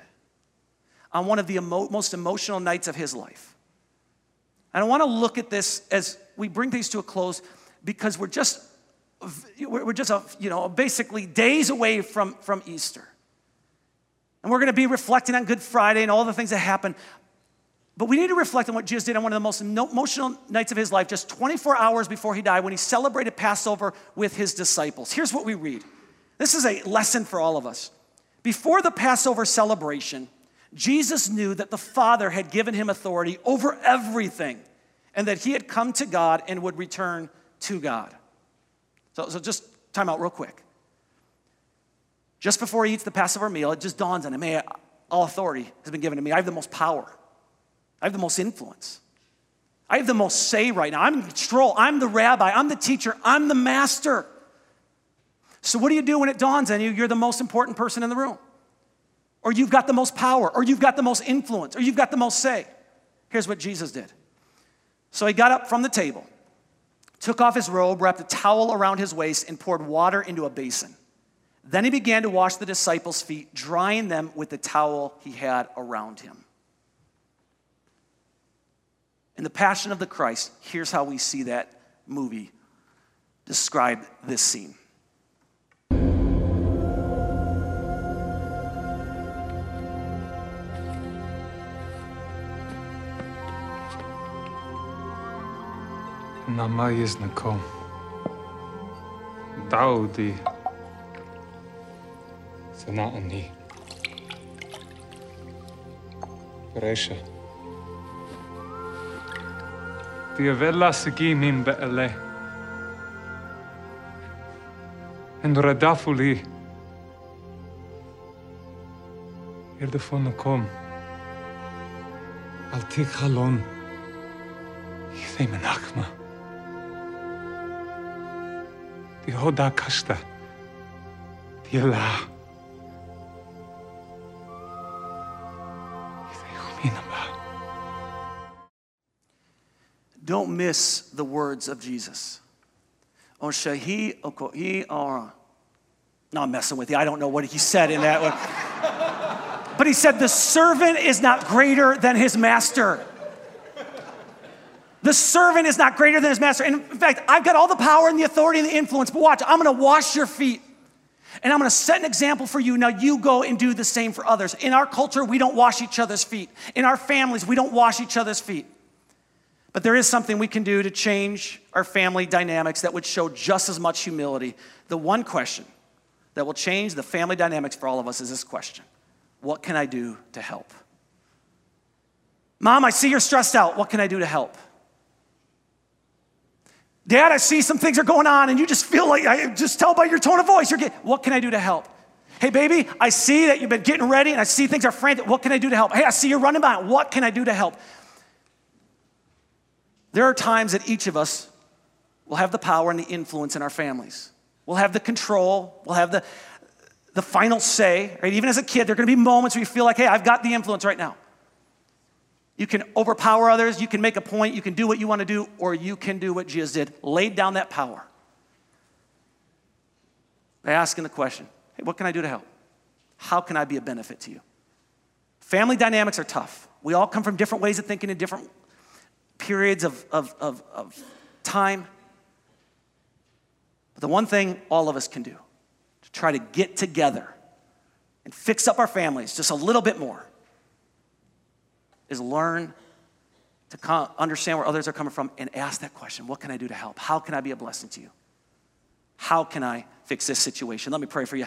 on 1.11 1.25
one 1.25 1.39
of 1.39 1.47
the 1.47 1.57
emo- 1.57 1.89
most 1.89 2.13
emotional 2.13 2.61
nights 2.61 2.87
of 2.87 2.97
his 2.97 3.17
life. 3.17 3.55
And 4.75 4.85
I 4.85 4.87
want 4.87 5.03
to 5.03 5.09
look 5.09 5.39
at 5.39 5.49
this 5.49 5.89
as 5.91 6.19
we 6.37 6.49
bring 6.49 6.71
things 6.71 6.89
to 6.91 6.99
a 6.99 7.03
close 7.03 7.43
because 7.85 8.19
we're 8.19 8.27
just 8.27 8.63
we're 9.61 9.93
just 9.93 10.11
a, 10.11 10.23
you 10.39 10.51
know 10.51 10.69
basically 10.69 11.27
days 11.27 11.71
away 11.71 12.03
from, 12.03 12.35
from 12.43 12.63
Easter. 12.67 13.07
And 14.43 14.53
we're 14.53 14.59
going 14.59 14.69
to 14.69 14.75
be 14.75 14.87
reflecting 14.87 15.35
on 15.35 15.45
Good 15.45 15.61
Friday 15.61 16.03
and 16.03 16.11
all 16.11 16.25
the 16.25 16.33
things 16.33 16.51
that 16.51 16.59
happened. 16.59 16.95
But 17.97 18.07
we 18.07 18.17
need 18.17 18.29
to 18.29 18.35
reflect 18.35 18.69
on 18.69 18.75
what 18.75 18.85
Jesus 18.85 19.05
did 19.05 19.17
on 19.17 19.23
one 19.23 19.33
of 19.33 19.37
the 19.37 19.41
most 19.41 19.61
emotional 19.63 20.39
nights 20.51 20.71
of 20.71 20.79
his 20.79 20.93
life, 20.93 21.09
just 21.09 21.31
24 21.31 21.77
hours 21.77 22.07
before 22.07 22.35
he 22.35 22.43
died, 22.43 22.63
when 22.63 22.73
he 22.73 22.77
celebrated 22.77 23.37
Passover 23.37 23.95
with 24.15 24.37
his 24.37 24.55
disciples. 24.55 25.11
Here's 25.11 25.33
what 25.33 25.47
we 25.47 25.55
read. 25.55 25.83
This 26.39 26.55
is 26.55 26.67
a 26.67 26.83
lesson 26.83 27.25
for 27.25 27.41
all 27.41 27.57
of 27.57 27.67
us. 27.67 27.91
Before 28.43 28.83
the 28.83 28.91
Passover 28.91 29.47
celebration, 29.47 30.29
Jesus 30.75 31.31
knew 31.31 31.55
that 31.55 31.71
the 31.71 31.79
Father 31.79 32.29
had 32.29 32.51
given 32.51 32.75
him 32.75 32.91
authority 32.91 33.39
over 33.45 33.77
everything 33.83 34.61
and 35.17 35.27
that 35.27 35.39
he 35.39 35.53
had 35.53 35.67
come 35.67 35.93
to 35.95 36.07
God 36.07 36.45
and 36.47 36.63
would 36.63 36.79
return 36.79 37.29
to 37.61 37.81
God. 37.81 38.15
So, 39.15 39.29
so 39.29 39.41
just 39.41 39.65
time 39.93 40.09
out 40.09 40.21
real 40.21 40.31
quick. 40.31 40.63
Just 42.39 42.61
before 42.61 42.85
he 42.85 42.95
eats 42.95 43.03
the 43.03 43.11
Passover 43.11 43.51
meal, 43.51 43.73
it 43.73 43.81
just 43.81 43.99
dawns 43.99 44.25
on 44.27 44.33
him 44.33 44.43
hey, 44.43 44.63
all 45.11 45.25
authority 45.25 45.73
has 45.83 45.91
been 45.91 46.01
given 46.01 46.17
to 46.17 46.23
me. 46.23 46.31
I 46.31 46.37
have 46.37 46.47
the 46.47 46.53
most 46.53 46.71
power, 46.71 47.11
I 48.01 48.07
have 48.07 48.13
the 48.13 48.21
most 48.21 48.39
influence. 48.39 49.01
I 49.89 49.99
have 49.99 50.09
the 50.09 50.15
most 50.15 50.49
say 50.49 50.73
right 50.73 50.91
now. 50.91 51.01
I'm 51.01 51.15
in 51.15 51.23
control. 51.23 51.73
I'm 51.77 52.01
the 52.01 52.09
rabbi. 52.09 52.51
I'm 52.51 52.69
the 52.69 52.75
teacher. 52.75 53.17
I'm 53.23 53.47
the 53.47 53.55
master. 53.55 54.27
So, 55.61 55.79
what 55.79 55.91
do 55.91 55.95
you 55.95 56.03
do 56.03 56.19
when 56.19 56.29
it 56.29 56.39
dawns 56.39 56.73
on 56.73 56.81
you? 56.81 56.91
You're 56.91 57.07
the 57.07 57.15
most 57.15 57.41
important 57.41 57.77
person 57.77 58.03
in 58.03 58.11
the 58.11 58.17
room 58.17 58.37
or 59.47 59.53
you've 59.53 59.71
got 59.71 59.87
the 59.87 59.93
most 59.93 60.17
power, 60.17 60.53
or 60.53 60.65
you've 60.65 60.81
got 60.81 60.97
the 60.97 61.05
most 61.05 61.23
influence, 61.23 61.77
or 61.77 61.81
you've 61.81 61.95
got 61.95 62.11
the 62.11 62.17
most 62.17 62.41
say. 62.41 62.67
Here's 63.29 63.47
what 63.47 63.61
Jesus 63.61 63.93
did. 63.93 64.13
So 65.17 65.25
he 65.25 65.33
got 65.33 65.51
up 65.51 65.67
from 65.67 65.81
the 65.81 65.89
table, 65.89 66.27
took 67.21 67.41
off 67.41 67.55
his 67.55 67.71
robe, 67.71 68.03
wrapped 68.03 68.21
a 68.21 68.25
towel 68.25 68.75
around 68.75 68.99
his 68.99 69.15
waist, 69.15 69.49
and 69.49 69.59
poured 69.59 69.81
water 69.81 70.21
into 70.21 70.45
a 70.45 70.51
basin. 70.51 70.95
Then 71.65 71.85
he 71.85 71.91
began 71.91 72.25
to 72.25 72.29
wash 72.29 72.57
the 72.57 72.67
disciples' 72.67 73.23
feet, 73.23 73.55
drying 73.55 74.09
them 74.09 74.31
with 74.35 74.51
the 74.51 74.59
towel 74.59 75.15
he 75.25 75.33
had 75.33 75.69
around 75.75 76.21
him. 76.21 76.45
In 79.39 79.45
the 79.45 79.49
Passion 79.49 79.91
of 79.91 79.99
the 79.99 80.07
Christ, 80.07 80.53
here's 80.61 80.91
how 80.91 81.05
we 81.05 81.17
see 81.17 81.45
that 81.45 81.73
movie 82.07 82.53
describe 83.47 84.01
this 84.27 84.43
scene. 84.43 84.75
عنا 96.57 96.67
ما 96.67 96.91
يزنكم 96.91 97.61
تعودي 99.71 100.35
سنا 102.75 103.17
أني 103.19 103.51
ريشة 106.77 107.17
دي 110.37 110.55
فيلا 110.55 110.91
سجي 110.91 111.35
مين 111.35 111.63
بقلي 111.63 112.11
إن 115.45 115.57
ردافوا 115.57 116.15
لي 116.15 116.43
يردفونكم 119.81 120.65
ألتيك 122.75 123.07
خلون 123.07 123.63
يثي 125.13 125.47
من 125.47 125.65
hoda 129.33 129.75
kasta. 129.75 130.17
Die 131.71 131.81
la. 131.81 132.37
Don't 140.27 140.57
miss 140.57 141.03
the 141.15 141.25
words 141.25 141.69
of 141.69 141.81
Jesus. 141.81 142.41
On 143.41 143.53
shahi 143.53 144.19
ara. 144.91 145.33
No, 146.33 146.47
messing 146.47 146.77
with 146.77 146.91
you. 146.91 146.97
I 146.97 147.05
don't 147.05 147.21
know 147.21 147.29
what 147.29 147.45
he 147.45 147.59
said 147.59 147.93
in 147.93 148.01
that 148.01 148.21
one. 148.21 149.77
but 149.79 149.87
he 149.87 149.93
said, 149.93 150.19
The 150.19 150.29
servant 150.29 150.99
is 150.99 151.23
not 151.23 151.47
greater 151.47 151.97
than 151.97 152.17
his 152.17 152.37
master. 152.37 153.07
The 155.07 155.15
servant 155.15 155.69
is 155.69 155.79
not 155.79 155.95
greater 155.95 156.21
than 156.21 156.31
his 156.31 156.41
master. 156.41 156.65
And 156.65 156.81
in 156.81 156.99
fact, 156.99 157.23
I've 157.29 157.45
got 157.45 157.55
all 157.55 157.69
the 157.69 157.77
power 157.77 158.09
and 158.09 158.19
the 158.19 158.25
authority 158.25 158.59
and 158.59 158.69
the 158.69 158.75
influence, 158.75 159.09
but 159.09 159.23
watch, 159.23 159.41
I'm 159.47 159.59
gonna 159.59 159.71
wash 159.71 160.17
your 160.17 160.27
feet. 160.27 160.61
And 161.45 161.53
I'm 161.53 161.61
gonna 161.61 161.71
set 161.71 162.01
an 162.01 162.05
example 162.05 162.45
for 162.45 162.59
you. 162.59 162.77
Now 162.77 162.89
you 162.89 163.21
go 163.21 163.45
and 163.45 163.57
do 163.57 163.73
the 163.73 163.85
same 163.85 164.11
for 164.11 164.27
others. 164.27 164.55
In 164.55 164.73
our 164.73 164.85
culture, 164.85 165.25
we 165.25 165.39
don't 165.39 165.55
wash 165.55 165.81
each 165.81 166.01
other's 166.01 166.25
feet. 166.25 166.51
In 166.75 166.85
our 166.85 166.97
families, 166.97 167.47
we 167.47 167.55
don't 167.55 167.73
wash 167.73 168.01
each 168.01 168.17
other's 168.17 168.41
feet. 168.41 168.67
But 169.73 169.85
there 169.85 169.95
is 169.95 170.09
something 170.09 170.41
we 170.41 170.49
can 170.49 170.65
do 170.65 170.83
to 170.83 170.91
change 170.91 171.63
our 171.73 171.85
family 171.85 172.27
dynamics 172.27 172.81
that 172.81 172.93
would 172.93 173.07
show 173.07 173.29
just 173.29 173.69
as 173.69 173.79
much 173.79 174.01
humility. 174.01 174.57
The 174.89 174.99
one 174.99 175.23
question 175.23 175.67
that 176.35 176.47
will 176.47 176.53
change 176.53 176.95
the 176.95 177.05
family 177.05 177.37
dynamics 177.37 177.77
for 177.77 177.87
all 177.87 178.01
of 178.01 178.09
us 178.09 178.21
is 178.21 178.29
this 178.29 178.43
question 178.43 178.85
What 179.41 179.63
can 179.63 179.77
I 179.77 179.87
do 179.87 180.19
to 180.33 180.43
help? 180.43 180.75
Mom, 182.59 182.85
I 182.85 182.91
see 182.91 183.09
you're 183.09 183.21
stressed 183.21 183.55
out. 183.55 183.77
What 183.77 183.89
can 183.89 184.01
I 184.01 184.09
do 184.09 184.19
to 184.19 184.27
help? 184.27 184.57
Dad, 187.07 187.31
I 187.31 187.37
see 187.37 187.63
some 187.63 187.79
things 187.79 187.99
are 187.99 188.05
going 188.05 188.27
on, 188.27 188.51
and 188.51 188.59
you 188.59 188.67
just 188.67 188.85
feel 188.85 189.09
like, 189.09 189.27
I 189.27 189.55
just 189.55 189.79
tell 189.79 189.95
by 189.95 190.05
your 190.05 190.19
tone 190.19 190.41
of 190.41 190.47
voice, 190.47 190.71
you're 190.71 190.79
getting, 190.79 190.99
what 191.01 191.23
can 191.23 191.33
I 191.33 191.41
do 191.41 191.51
to 191.51 191.59
help? 191.59 191.89
Hey, 192.41 192.51
baby, 192.51 192.89
I 193.01 193.11
see 193.11 193.47
that 193.47 193.61
you've 193.61 193.71
been 193.71 193.83
getting 193.83 194.09
ready, 194.09 194.33
and 194.33 194.41
I 194.41 194.45
see 194.45 194.67
things 194.67 194.85
are 194.85 194.93
frantic. 194.93 195.27
What 195.27 195.43
can 195.43 195.53
I 195.53 195.59
do 195.59 195.71
to 195.71 195.77
help? 195.77 195.93
Hey, 195.93 196.03
I 196.03 196.11
see 196.11 196.29
you're 196.29 196.41
running 196.41 196.61
by. 196.61 196.79
What 196.79 197.11
can 197.11 197.23
I 197.23 197.31
do 197.31 197.45
to 197.45 197.55
help? 197.55 197.77
There 200.13 200.25
are 200.25 200.35
times 200.35 200.73
that 200.73 200.89
each 200.89 201.07
of 201.07 201.17
us 201.17 201.49
will 202.27 202.37
have 202.37 202.51
the 202.51 202.59
power 202.59 202.91
and 202.91 202.99
the 202.99 203.05
influence 203.05 203.55
in 203.55 203.63
our 203.63 203.71
families. 203.71 204.33
We'll 204.67 204.79
have 204.79 204.93
the 204.93 205.01
control, 205.01 205.81
we'll 205.87 205.95
have 205.95 206.11
the, 206.11 206.25
the 207.15 207.23
final 207.23 207.61
say, 207.61 208.19
right? 208.21 208.33
Even 208.33 208.49
as 208.49 208.59
a 208.59 208.63
kid, 208.63 208.87
there 208.87 208.95
are 208.95 208.97
gonna 208.97 209.07
be 209.07 209.15
moments 209.15 209.55
where 209.55 209.61
you 209.61 209.67
feel 209.67 209.85
like, 209.85 209.97
hey, 209.97 210.07
I've 210.07 210.25
got 210.25 210.43
the 210.43 210.55
influence 210.55 210.85
right 210.85 210.99
now. 210.99 211.17
You 212.57 212.67
can 212.67 212.85
overpower 212.97 213.51
others, 213.51 213.81
you 213.81 213.89
can 213.89 214.01
make 214.01 214.17
a 214.17 214.21
point, 214.21 214.55
you 214.55 214.63
can 214.63 214.75
do 214.75 214.87
what 214.87 214.99
you 214.99 215.07
want 215.07 215.21
to 215.21 215.27
do, 215.27 215.49
or 215.59 215.75
you 215.75 215.95
can 215.95 216.19
do 216.19 216.33
what 216.33 216.47
Jesus 216.47 216.73
did 216.73 216.93
laid 217.03 217.35
down 217.35 217.55
that 217.55 217.69
power. 217.69 218.03
By 220.63 220.73
asking 220.73 221.05
the 221.05 221.11
question 221.11 221.47
hey, 221.75 221.83
what 221.83 221.97
can 221.97 222.07
I 222.07 222.13
do 222.13 222.23
to 222.23 222.29
help? 222.29 222.47
How 223.19 223.41
can 223.41 223.57
I 223.57 223.65
be 223.65 223.77
a 223.77 223.81
benefit 223.81 224.21
to 224.21 224.31
you? 224.31 224.41
Family 225.41 225.77
dynamics 225.77 226.19
are 226.19 226.25
tough. 226.25 226.69
We 226.83 226.95
all 226.95 227.07
come 227.07 227.23
from 227.23 227.37
different 227.37 227.63
ways 227.63 227.79
of 227.79 227.87
thinking 227.87 228.11
in 228.11 228.17
different 228.17 228.51
periods 229.39 229.85
of, 229.85 230.05
of, 230.11 230.35
of, 230.41 230.63
of 230.73 230.99
time. 231.43 231.87
But 233.95 234.01
the 234.01 234.09
one 234.09 234.27
thing 234.27 234.61
all 234.71 234.89
of 234.89 234.97
us 234.97 235.09
can 235.09 235.23
do 235.23 235.37
to 236.03 236.13
try 236.13 236.33
to 236.33 236.39
get 236.39 236.77
together 236.77 237.33
and 238.25 238.35
fix 238.35 238.67
up 238.67 238.79
our 238.79 238.87
families 238.87 239.37
just 239.37 239.51
a 239.51 239.55
little 239.55 239.83
bit 239.83 239.99
more 239.99 240.27
is 242.09 242.21
learn 242.21 242.73
to 243.71 244.11
understand 244.19 244.59
where 244.59 244.67
others 244.67 244.87
are 244.89 244.93
coming 244.93 245.11
from 245.11 245.31
and 245.39 245.55
ask 245.57 245.81
that 245.81 245.95
question 245.95 246.27
What 246.27 246.41
can 246.41 246.51
I 246.51 246.57
do 246.57 246.69
to 246.69 246.75
help? 246.75 246.99
How 246.99 247.19
can 247.19 247.35
I 247.35 247.41
be 247.41 247.51
a 247.51 247.57
blessing 247.57 247.89
to 247.91 248.01
you? 248.01 248.11
How 249.17 249.45
can 249.45 249.65
I 249.65 249.87
fix 250.05 250.27
this 250.27 250.39
situation? 250.39 250.93
Let 250.93 251.01
me 251.01 251.07
pray 251.07 251.25
for 251.25 251.37
you. 251.37 251.45